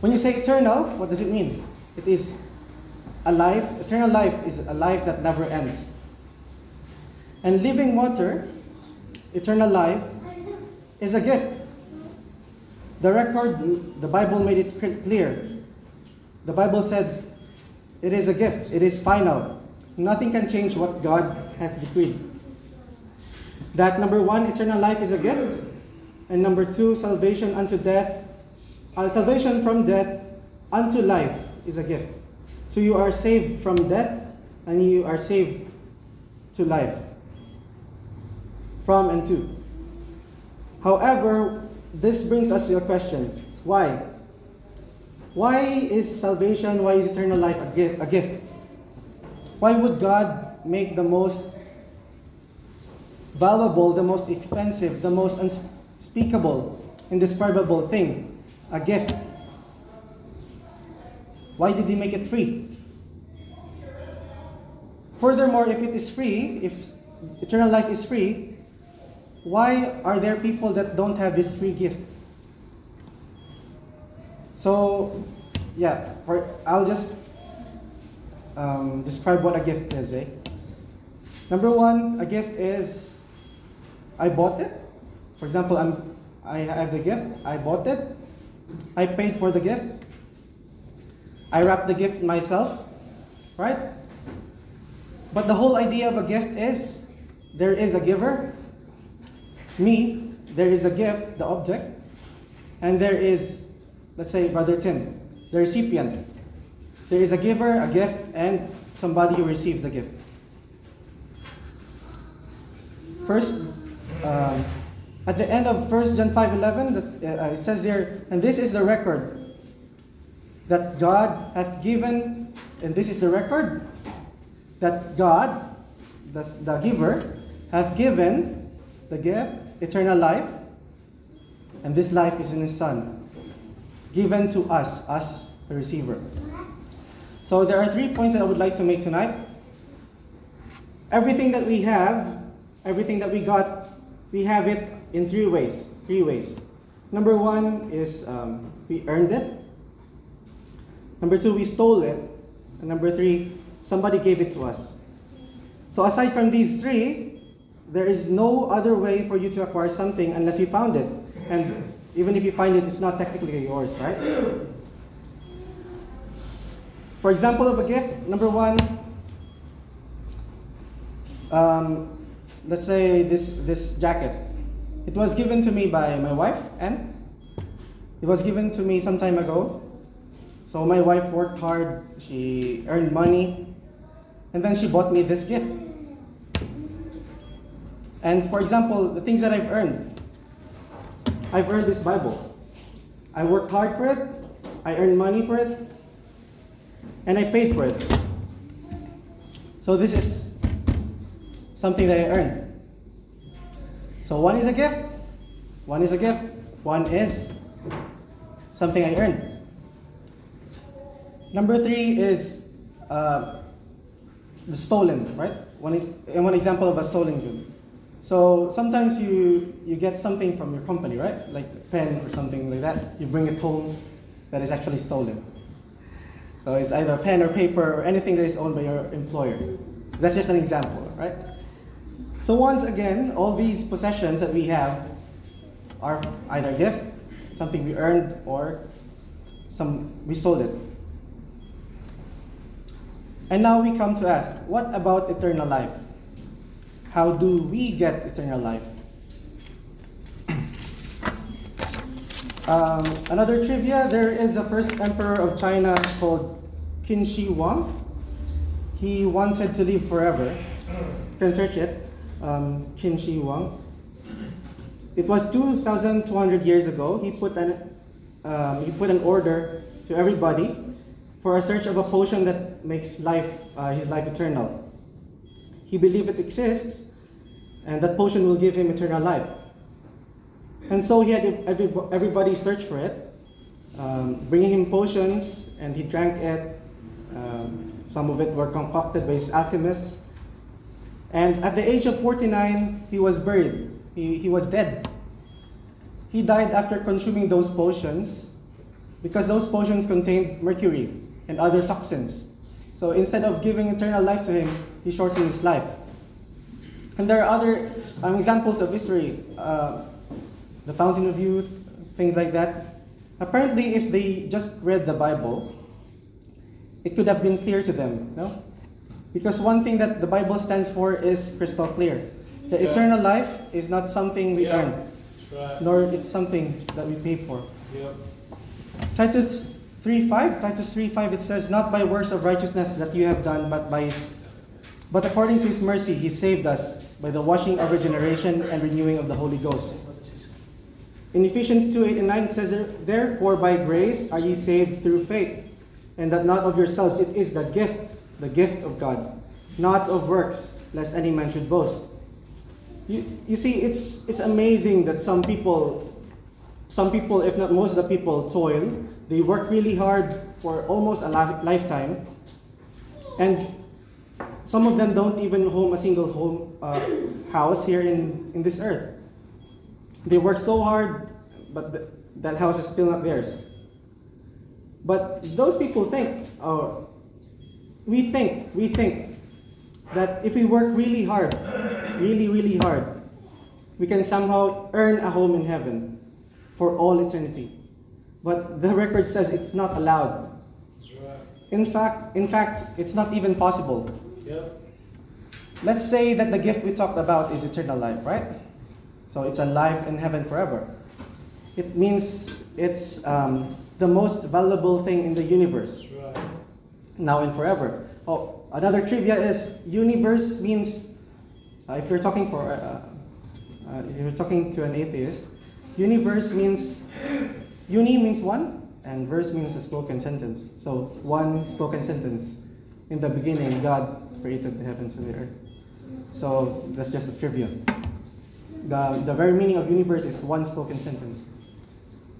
When 0.00 0.12
you 0.12 0.18
say 0.18 0.34
eternal, 0.34 0.84
what 0.96 1.10
does 1.10 1.20
it 1.20 1.32
mean? 1.32 1.64
It 1.96 2.06
is 2.06 2.38
a 3.24 3.32
life, 3.32 3.64
eternal 3.80 4.10
life 4.10 4.34
is 4.46 4.60
a 4.68 4.74
life 4.74 5.04
that 5.06 5.22
never 5.22 5.44
ends. 5.44 5.90
And 7.42 7.62
living 7.62 7.96
water, 7.96 8.48
eternal 9.34 9.68
life, 9.68 10.02
is 11.00 11.14
a 11.14 11.20
gift. 11.20 11.50
The 13.00 13.12
record, 13.12 14.00
the 14.00 14.08
Bible 14.08 14.40
made 14.40 14.58
it 14.58 14.78
clear. 15.02 15.48
The 16.44 16.52
Bible 16.52 16.82
said, 16.82 17.24
it 18.02 18.12
is 18.12 18.28
a 18.28 18.34
gift. 18.34 18.72
It 18.72 18.82
is 18.82 19.02
final. 19.02 19.60
Nothing 19.96 20.32
can 20.32 20.48
change 20.48 20.76
what 20.76 21.02
God 21.02 21.36
hath 21.58 21.80
decreed. 21.80 22.29
That 23.74 24.00
number 24.00 24.20
one, 24.22 24.46
eternal 24.46 24.80
life 24.80 25.00
is 25.00 25.12
a 25.12 25.18
gift. 25.18 25.62
And 26.28 26.42
number 26.42 26.64
two, 26.64 26.94
salvation 26.94 27.54
unto 27.54 27.76
death, 27.76 28.24
uh, 28.96 29.08
salvation 29.10 29.62
from 29.62 29.84
death 29.84 30.22
unto 30.72 31.02
life 31.02 31.36
is 31.66 31.78
a 31.78 31.82
gift. 31.82 32.08
So 32.68 32.80
you 32.80 32.96
are 32.96 33.10
saved 33.10 33.62
from 33.62 33.88
death 33.88 34.26
and 34.66 34.82
you 34.84 35.04
are 35.04 35.18
saved 35.18 35.70
to 36.54 36.64
life. 36.64 36.94
From 38.84 39.10
and 39.10 39.24
to. 39.26 39.48
However, 40.82 41.66
this 41.94 42.22
brings 42.22 42.50
us 42.50 42.68
to 42.68 42.76
a 42.76 42.80
question. 42.80 43.30
Why? 43.64 44.02
Why 45.34 45.60
is 45.60 46.08
salvation, 46.08 46.82
why 46.82 46.94
is 46.94 47.06
eternal 47.06 47.38
life 47.38 47.56
a 47.60 47.66
gift? 47.74 48.02
A 48.02 48.06
gift? 48.06 48.42
Why 49.58 49.76
would 49.76 50.00
God 50.00 50.64
make 50.64 50.96
the 50.96 51.02
most 51.02 51.44
valuable, 53.40 53.92
the 53.94 54.02
most 54.02 54.28
expensive, 54.28 55.00
the 55.00 55.10
most 55.10 55.40
unspeakable, 55.40 56.76
indescribable 57.10 57.88
thing 57.88 58.28
a 58.70 58.78
gift? 58.78 59.16
Why 61.56 61.72
did 61.72 61.88
He 61.88 61.96
make 61.96 62.12
it 62.12 62.28
free? 62.28 62.68
Furthermore, 65.18 65.68
if 65.68 65.82
it 65.82 65.96
is 65.96 66.08
free, 66.08 66.60
if 66.62 66.92
eternal 67.42 67.68
life 67.68 67.88
is 67.88 68.04
free, 68.04 68.56
why 69.44 70.00
are 70.04 70.20
there 70.20 70.36
people 70.36 70.72
that 70.72 70.96
don't 70.96 71.16
have 71.16 71.34
this 71.34 71.58
free 71.58 71.72
gift? 71.72 72.00
So, 74.56 75.24
yeah, 75.76 76.12
for, 76.24 76.48
I'll 76.66 76.84
just 76.84 77.16
um, 78.56 79.02
describe 79.02 79.42
what 79.42 79.56
a 79.56 79.60
gift 79.60 79.92
is. 79.94 80.12
Eh? 80.12 80.24
Number 81.50 81.70
one, 81.70 82.20
a 82.20 82.26
gift 82.26 82.56
is 82.56 83.19
I 84.20 84.28
bought 84.28 84.60
it. 84.60 84.70
For 85.38 85.46
example, 85.46 85.78
I'm 85.78 86.14
I 86.44 86.58
have 86.58 86.92
the 86.92 86.98
gift. 86.98 87.24
I 87.44 87.56
bought 87.56 87.86
it. 87.86 88.16
I 88.96 89.06
paid 89.06 89.36
for 89.36 89.50
the 89.50 89.60
gift. 89.60 90.04
I 91.52 91.62
wrapped 91.62 91.88
the 91.88 91.94
gift 91.94 92.22
myself, 92.22 92.86
right? 93.56 93.78
But 95.32 95.48
the 95.48 95.54
whole 95.54 95.76
idea 95.76 96.08
of 96.08 96.16
a 96.16 96.26
gift 96.26 96.58
is 96.58 97.06
there 97.54 97.72
is 97.72 97.94
a 97.94 98.00
giver, 98.00 98.54
me, 99.78 100.34
there 100.54 100.68
is 100.68 100.84
a 100.84 100.90
gift, 100.90 101.38
the 101.38 101.46
object, 101.46 101.98
and 102.82 103.00
there 103.00 103.14
is, 103.14 103.64
let's 104.16 104.30
say, 104.30 104.48
Brother 104.48 104.76
Tim, 104.76 105.18
the 105.50 105.58
recipient. 105.58 106.26
There 107.08 107.20
is 107.20 107.32
a 107.32 107.38
giver, 107.38 107.82
a 107.82 107.88
gift, 107.88 108.16
and 108.34 108.70
somebody 108.94 109.34
who 109.34 109.44
receives 109.44 109.82
the 109.82 109.90
gift. 109.90 110.10
First, 113.26 113.62
um, 114.24 114.64
at 115.26 115.38
the 115.38 115.48
end 115.48 115.66
of 115.66 115.90
1 115.90 116.16
John 116.16 116.30
5.11, 116.30 117.22
uh, 117.22 117.52
it 117.52 117.58
says 117.58 117.84
here, 117.84 118.24
And 118.30 118.40
this 118.42 118.58
is 118.58 118.72
the 118.72 118.82
record 118.82 119.54
that 120.68 120.98
God 120.98 121.52
hath 121.54 121.82
given, 121.82 122.52
and 122.82 122.94
this 122.94 123.08
is 123.08 123.20
the 123.20 123.28
record 123.28 123.86
that 124.80 125.16
God, 125.16 125.76
the, 126.32 126.42
the 126.62 126.78
giver, 126.78 127.38
hath 127.70 127.96
given 127.96 128.70
the 129.10 129.18
gift, 129.18 129.52
eternal 129.80 130.16
life, 130.16 130.48
and 131.84 131.94
this 131.94 132.12
life 132.12 132.38
is 132.40 132.52
in 132.52 132.60
His 132.60 132.76
Son, 132.76 133.28
given 134.12 134.50
to 134.50 134.64
us, 134.70 135.08
us, 135.08 135.50
the 135.68 135.74
receiver. 135.74 136.20
So 137.44 137.64
there 137.64 137.78
are 137.78 137.86
three 137.86 138.12
points 138.12 138.34
that 138.34 138.42
I 138.42 138.44
would 138.44 138.58
like 138.58 138.74
to 138.76 138.82
make 138.82 139.00
tonight. 139.00 139.34
Everything 141.10 141.50
that 141.52 141.66
we 141.66 141.82
have, 141.82 142.42
everything 142.84 143.18
that 143.18 143.30
we 143.30 143.40
got, 143.40 143.79
we 144.32 144.44
have 144.44 144.68
it 144.68 144.92
in 145.12 145.28
three 145.28 145.46
ways. 145.46 145.86
Three 146.06 146.22
ways. 146.22 146.60
Number 147.12 147.36
one 147.36 147.90
is 147.90 148.26
um, 148.28 148.72
we 148.88 149.02
earned 149.08 149.32
it. 149.32 149.54
Number 151.20 151.36
two, 151.36 151.54
we 151.54 151.64
stole 151.64 152.02
it. 152.02 152.16
And 152.80 152.88
number 152.88 153.10
three, 153.10 153.52
somebody 153.82 154.18
gave 154.18 154.40
it 154.40 154.52
to 154.52 154.64
us. 154.64 154.94
So 155.90 156.04
aside 156.04 156.32
from 156.32 156.50
these 156.50 156.80
three, 156.80 157.42
there 157.90 158.06
is 158.06 158.30
no 158.30 158.70
other 158.70 158.94
way 158.94 159.26
for 159.26 159.36
you 159.36 159.50
to 159.50 159.62
acquire 159.62 159.88
something 159.88 160.32
unless 160.32 160.58
you 160.58 160.66
found 160.66 160.94
it. 160.94 161.06
And 161.48 161.92
even 162.14 162.36
if 162.36 162.44
you 162.44 162.52
find 162.52 162.76
it, 162.76 162.84
it's 162.84 163.00
not 163.00 163.18
technically 163.18 163.66
yours, 163.66 163.96
right? 163.98 164.16
For 167.20 167.30
example 167.30 167.66
of 167.66 167.78
a 167.78 167.86
gift, 167.86 168.26
number 168.26 168.48
one, 168.48 168.78
um, 171.50 172.19
let's 172.70 172.86
say 172.86 173.24
this, 173.24 173.58
this 173.66 173.96
jacket. 173.96 174.30
It 175.04 175.14
was 175.14 175.34
given 175.34 175.60
to 175.62 175.72
me 175.72 175.88
by 175.88 176.16
my 176.18 176.32
wife, 176.32 176.62
and 176.78 177.12
it 178.22 178.26
was 178.26 178.42
given 178.42 178.70
to 178.70 178.82
me 178.82 179.00
some 179.00 179.18
time 179.18 179.38
ago. 179.38 179.82
So 180.66 180.86
my 180.86 181.00
wife 181.00 181.28
worked 181.30 181.58
hard, 181.58 182.06
she 182.18 182.84
earned 182.86 183.10
money, 183.10 183.66
and 184.54 184.64
then 184.64 184.76
she 184.76 184.86
bought 184.86 185.12
me 185.12 185.22
this 185.22 185.44
gift. 185.44 185.66
And 188.22 188.48
for 188.50 188.60
example, 188.60 189.12
the 189.12 189.20
things 189.20 189.40
that 189.40 189.52
I've 189.52 189.68
earned, 189.72 190.20
I've 191.52 191.68
earned 191.68 191.88
this 191.88 192.00
Bible. 192.00 192.54
I 193.34 193.42
worked 193.42 193.72
hard 193.72 193.96
for 193.96 194.06
it, 194.06 194.28
I 194.84 194.94
earned 194.94 195.18
money 195.18 195.44
for 195.44 195.56
it, 195.56 195.76
and 197.26 197.36
I 197.36 197.50
paid 197.50 197.74
for 197.74 197.86
it. 197.86 198.18
So 199.80 199.96
this 199.96 200.12
is 200.12 200.54
something 201.74 202.06
that 202.06 202.18
I 202.18 202.24
earned. 202.28 202.59
So 204.30 204.38
one 204.38 204.56
is 204.56 204.68
a 204.68 204.72
gift, 204.72 204.96
one 205.86 206.04
is 206.04 206.12
a 206.12 206.16
gift, 206.16 206.44
one 206.84 207.04
is 207.08 207.50
something 208.72 209.02
I 209.02 209.16
earn. 209.16 209.66
Number 211.52 211.76
three 211.76 212.16
is 212.16 212.62
uh, 213.10 213.62
the 214.68 214.76
stolen, 214.76 215.36
right? 215.36 215.58
One, 215.80 215.94
one 216.44 216.54
example 216.54 216.88
of 216.88 216.96
a 216.96 217.02
stolen 217.02 217.40
good. 217.40 217.72
So 218.22 218.70
sometimes 218.70 219.20
you, 219.20 219.74
you 219.84 219.96
get 219.96 220.16
something 220.16 220.56
from 220.56 220.74
your 220.74 220.82
company, 220.84 221.16
right? 221.16 221.48
Like 221.48 221.66
a 221.72 221.82
pen 221.90 222.24
or 222.24 222.28
something 222.28 222.70
like 222.70 222.82
that. 222.82 223.20
You 223.20 223.26
bring 223.26 223.48
it 223.48 223.58
home 223.58 223.96
that 224.52 224.62
is 224.62 224.70
actually 224.70 224.98
stolen. 224.98 225.44
So 226.62 226.74
it's 226.74 226.92
either 226.92 227.14
a 227.14 227.18
pen 227.18 227.42
or 227.42 227.48
paper 227.48 227.94
or 227.94 228.04
anything 228.04 228.36
that 228.36 228.44
is 228.44 228.56
owned 228.56 228.76
by 228.76 228.82
your 228.82 229.12
employer. 229.12 229.58
That's 230.20 230.36
just 230.36 230.50
an 230.50 230.56
example, 230.56 231.12
right? 231.16 231.34
So 232.40 232.54
once 232.54 232.82
again, 232.84 233.32
all 233.36 233.54
these 233.54 233.82
possessions 233.82 234.40
that 234.40 234.52
we 234.52 234.64
have 234.68 235.06
are 236.00 236.22
either 236.48 236.72
gift, 236.72 237.04
something 237.52 237.84
we 237.84 237.94
earned, 237.94 238.34
or 238.46 238.80
some 239.68 240.10
we 240.26 240.34
sold 240.34 240.62
it. 240.62 240.74
And 243.50 243.62
now 243.62 243.82
we 243.82 243.94
come 243.94 244.14
to 244.14 244.26
ask, 244.26 244.50
what 244.64 244.88
about 244.94 245.28
eternal 245.28 245.66
life? 245.68 245.92
How 247.12 247.32
do 247.32 247.62
we 247.64 247.92
get 247.92 248.24
eternal 248.24 248.58
life? 248.58 248.82
um, 252.68 253.04
another 253.28 253.66
trivia, 253.66 254.08
there 254.08 254.30
is 254.30 254.56
a 254.56 254.64
first 254.64 254.98
emperor 254.98 255.34
of 255.34 255.60
China 255.60 255.94
called 256.18 256.56
Qin 257.04 257.26
Shi 257.26 257.52
Huang. 257.52 258.02
He 258.96 259.26
wanted 259.26 259.74
to 259.74 259.84
live 259.84 260.08
forever. 260.08 260.56
You 260.88 261.36
can 261.38 261.52
search 261.52 261.76
it 261.76 262.09
um, 262.42 262.86
Qin 262.96 263.18
Shi 263.18 263.38
Huang. 263.40 263.82
It 265.16 265.26
was 265.26 265.50
2,200 265.50 266.62
years 266.62 266.86
ago. 266.86 267.18
He 267.18 267.30
put 267.30 267.56
an 267.56 267.90
um, 268.44 268.84
he 268.84 268.90
put 268.92 269.10
an 269.10 269.22
order 269.22 269.82
to 270.06 270.16
everybody 270.16 270.76
for 271.42 271.58
a 271.58 271.62
search 271.62 271.86
of 271.86 271.96
a 271.96 272.02
potion 272.02 272.44
that 272.44 272.84
makes 272.84 273.20
life 273.20 273.50
uh, 273.76 273.92
his 273.92 274.08
life 274.08 274.26
eternal. 274.26 274.90
He 275.84 275.98
believed 275.98 276.28
it 276.28 276.38
exists, 276.38 277.02
and 277.86 278.00
that 278.02 278.16
potion 278.16 278.46
will 278.46 278.56
give 278.56 278.74
him 278.74 278.90
eternal 278.90 279.20
life. 279.20 279.48
And 280.90 281.02
so 281.02 281.20
he 281.20 281.30
had 281.32 281.44
every, 281.66 281.92
everybody 282.12 282.54
search 282.54 282.84
for 282.84 282.98
it, 282.98 283.32
um, 283.98 284.46
bringing 284.48 284.70
him 284.70 284.90
potions, 284.90 285.68
and 285.78 285.94
he 285.94 286.02
drank 286.02 286.42
it. 286.42 286.80
Um, 287.36 287.92
some 288.04 288.30
of 288.30 288.40
it 288.40 288.52
were 288.54 288.66
concocted 288.66 289.26
by 289.26 289.34
his 289.34 289.50
alchemists, 289.50 290.22
and 291.32 291.64
at 291.64 291.76
the 291.76 291.82
age 291.82 292.06
of 292.06 292.20
49, 292.20 293.06
he 293.10 293.18
was 293.18 293.38
buried. 293.38 293.90
He, 294.14 294.38
he 294.38 294.48
was 294.48 294.66
dead. 294.66 295.08
He 296.30 296.42
died 296.42 296.70
after 296.72 296.98
consuming 296.98 297.48
those 297.48 297.70
potions 297.70 298.50
because 299.22 299.46
those 299.46 299.66
potions 299.66 300.06
contained 300.06 300.62
mercury 300.62 301.12
and 301.48 301.58
other 301.58 301.86
toxins. 301.86 302.48
So 302.94 303.12
instead 303.12 303.44
of 303.44 303.62
giving 303.62 303.88
eternal 303.88 304.22
life 304.22 304.44
to 304.46 304.52
him, 304.52 304.70
he 305.04 305.10
shortened 305.10 305.46
his 305.46 305.62
life. 305.64 305.84
And 307.18 307.28
there 307.28 307.44
are 307.44 307.48
other 307.48 307.90
um, 308.22 308.36
examples 308.36 308.80
of 308.80 308.92
history 308.92 309.38
uh, 309.58 310.04
the 310.86 310.92
Fountain 310.94 311.28
of 311.28 311.38
Youth, 311.38 311.68
things 312.16 312.36
like 312.36 312.52
that. 312.52 313.04
Apparently, 313.38 313.94
if 313.94 314.10
they 314.10 314.48
just 314.48 314.82
read 314.82 315.06
the 315.06 315.12
Bible, 315.12 315.74
it 317.04 317.16
could 317.16 317.28
have 317.28 317.42
been 317.42 317.58
clear 317.58 317.82
to 317.82 317.92
them. 317.92 318.34
No? 318.36 318.62
Because 319.32 319.60
one 319.60 319.84
thing 319.84 319.98
that 319.98 320.20
the 320.20 320.26
Bible 320.26 320.58
stands 320.58 320.90
for 320.90 321.14
is 321.14 321.54
crystal 321.56 321.86
clear. 321.86 322.30
The 322.68 322.82
yeah. 322.82 322.90
eternal 322.90 323.20
life 323.20 323.48
is 323.72 323.88
not 323.88 324.08
something 324.08 324.54
we 324.54 324.64
yeah. 324.64 324.82
earn, 324.82 325.10
right. 325.52 325.80
nor 325.82 326.02
it's 326.02 326.28
something 326.28 326.84
that 326.94 327.06
we 327.06 327.14
pay 327.16 327.36
for. 327.36 327.62
Yep. 327.94 328.14
Titus 329.14 329.70
3.5, 330.02 330.60
Titus 330.60 330.94
3.5, 330.94 331.32
it 331.32 331.40
says, 331.40 331.70
Not 331.70 331.92
by 331.92 332.02
works 332.04 332.30
of 332.30 332.44
righteousness 332.44 332.96
that 332.96 333.14
you 333.14 333.26
have 333.26 333.44
done, 333.44 333.70
but 333.70 333.90
by 333.90 334.02
his, 334.02 334.30
but 335.12 335.24
according 335.24 335.58
to 335.60 335.66
his 335.66 335.82
mercy, 335.82 336.14
he 336.14 336.28
saved 336.28 336.66
us 336.66 337.04
by 337.20 337.30
the 337.30 337.42
washing 337.42 337.78
of 337.78 337.90
regeneration 337.90 338.62
and 338.62 338.82
renewing 338.82 339.18
of 339.18 339.28
the 339.28 339.34
Holy 339.34 339.58
Ghost. 339.58 340.06
In 341.34 341.44
Ephesians 341.44 341.92
2, 341.92 342.04
8 342.04 342.18
and 342.18 342.28
9, 342.28 342.44
it 342.44 342.50
says, 342.50 343.04
Therefore 343.04 343.56
by 343.56 343.76
grace 343.76 344.30
are 344.32 344.38
ye 344.40 344.54
saved 344.54 345.02
through 345.02 345.26
faith, 345.26 345.64
and 346.18 346.32
that 346.32 346.44
not 346.44 346.64
of 346.64 346.76
yourselves, 346.76 347.20
it 347.20 347.36
is 347.36 347.52
the 347.52 347.64
gift 347.70 348.09
the 348.40 348.48
gift 348.48 348.82
of 348.82 348.98
God, 348.98 349.40
not 349.78 350.08
of 350.08 350.28
works, 350.28 350.72
lest 350.92 351.14
any 351.14 351.30
man 351.30 351.50
should 351.50 351.68
boast. 351.68 352.04
You, 353.08 353.24
you 353.46 353.56
see, 353.56 353.82
it's, 353.82 354.26
it's 354.28 354.40
amazing 354.40 355.04
that 355.04 355.20
some 355.20 355.42
people, 355.42 356.12
some 356.88 357.10
people, 357.10 357.42
if 357.42 357.58
not 357.58 357.72
most 357.72 357.90
of 357.90 357.96
the 357.96 358.08
people, 358.08 358.48
toil. 358.48 359.04
They 359.28 359.42
work 359.42 359.70
really 359.70 359.94
hard 359.94 360.40
for 360.58 360.86
almost 360.86 361.22
a 361.22 361.28
lifetime. 361.28 362.26
And 363.38 363.66
some 364.64 364.86
of 364.86 364.96
them 364.96 365.14
don't 365.14 365.38
even 365.40 365.68
home 365.68 365.92
a 365.92 365.98
single 365.98 366.32
home 366.32 366.76
uh, 366.82 367.00
house 367.52 367.84
here 367.84 368.00
in, 368.00 368.50
in 368.54 368.62
this 368.62 368.80
earth. 368.80 369.14
They 370.26 370.38
work 370.38 370.58
so 370.58 370.82
hard, 370.82 371.34
but 371.72 371.92
th- 371.92 372.08
that 372.36 372.56
house 372.56 372.78
is 372.78 372.86
still 372.86 373.10
not 373.10 373.24
theirs. 373.24 373.62
But 375.04 375.42
those 375.56 375.76
people 375.76 376.04
think, 376.04 376.46
oh, 376.62 377.09
we 378.10 378.32
think, 378.32 378.74
we 378.74 378.88
think 378.88 379.38
that 380.14 380.44
if 380.44 380.56
we 380.56 380.64
work 380.64 380.90
really 380.96 381.22
hard, 381.22 381.54
really, 382.18 382.48
really 382.48 382.76
hard, 382.78 383.22
we 383.98 384.06
can 384.06 384.24
somehow 384.24 384.90
earn 384.94 385.20
a 385.20 385.30
home 385.30 385.54
in 385.54 385.64
heaven 385.64 386.18
for 386.74 386.98
all 386.98 387.24
eternity. 387.24 387.70
But 388.42 388.82
the 388.82 388.92
record 388.92 389.26
says 389.26 389.50
it's 389.50 389.74
not 389.74 389.96
allowed. 389.96 390.50
Right. 391.22 391.38
In 391.70 391.86
fact, 391.86 392.34
in 392.34 392.48
fact, 392.48 392.82
it's 392.98 393.14
not 393.14 393.32
even 393.32 393.54
possible. 393.54 394.10
Yep. 394.44 394.80
Let's 395.84 396.02
say 396.02 396.34
that 396.34 396.50
the 396.50 396.58
gift 396.58 396.84
we 396.84 396.92
talked 396.92 397.16
about 397.16 397.52
is 397.54 397.62
eternal 397.62 397.96
life, 397.96 398.18
right? 398.26 398.42
So 399.28 399.44
it's 399.44 399.60
a 399.60 399.66
life 399.66 400.04
in 400.08 400.18
heaven 400.18 400.44
forever. 400.44 400.82
It 401.76 401.94
means 401.94 402.64
it's 402.76 403.24
um, 403.24 403.76
the 404.00 404.08
most 404.08 404.46
valuable 404.50 405.04
thing 405.04 405.24
in 405.24 405.34
the 405.34 405.44
universe. 405.44 406.09
Now 407.20 407.40
and 407.40 407.54
forever. 407.54 408.08
Oh, 408.26 408.62
another 408.72 409.06
trivia 409.06 409.36
is 409.36 409.78
universe 409.86 410.60
means, 410.60 411.10
uh, 411.88 411.94
if 411.94 412.08
you're 412.08 412.18
talking 412.18 412.50
for, 412.50 412.72
uh, 412.72 413.02
uh, 413.88 414.02
if 414.08 414.16
you're 414.18 414.32
talking 414.32 414.72
to 414.72 414.84
an 414.84 414.94
atheist, 414.94 415.46
universe 415.96 416.52
means, 416.52 417.00
uni 417.88 418.18
means 418.18 418.40
one, 418.40 418.88
and 419.04 419.28
verse 419.28 419.52
means 419.52 419.76
a 419.76 419.80
spoken 419.80 420.20
sentence. 420.20 420.72
So 420.76 421.16
one 421.22 421.64
spoken 421.64 422.02
sentence. 422.02 422.56
In 423.10 423.20
the 423.20 423.28
beginning, 423.28 423.80
God 423.82 424.22
created 424.40 424.78
the 424.78 424.84
heavens 424.84 425.16
and 425.16 425.32
the 425.32 425.38
earth. 425.38 425.48
So 426.32 426.84
that's 426.90 427.10
just 427.10 427.28
a 427.28 427.38
trivia. 427.38 427.68
The, 428.86 429.22
the 429.26 429.34
very 429.34 429.52
meaning 429.52 429.76
of 429.76 429.90
universe 429.90 430.24
is 430.24 430.42
one 430.42 430.64
spoken 430.64 430.98
sentence. 430.98 431.44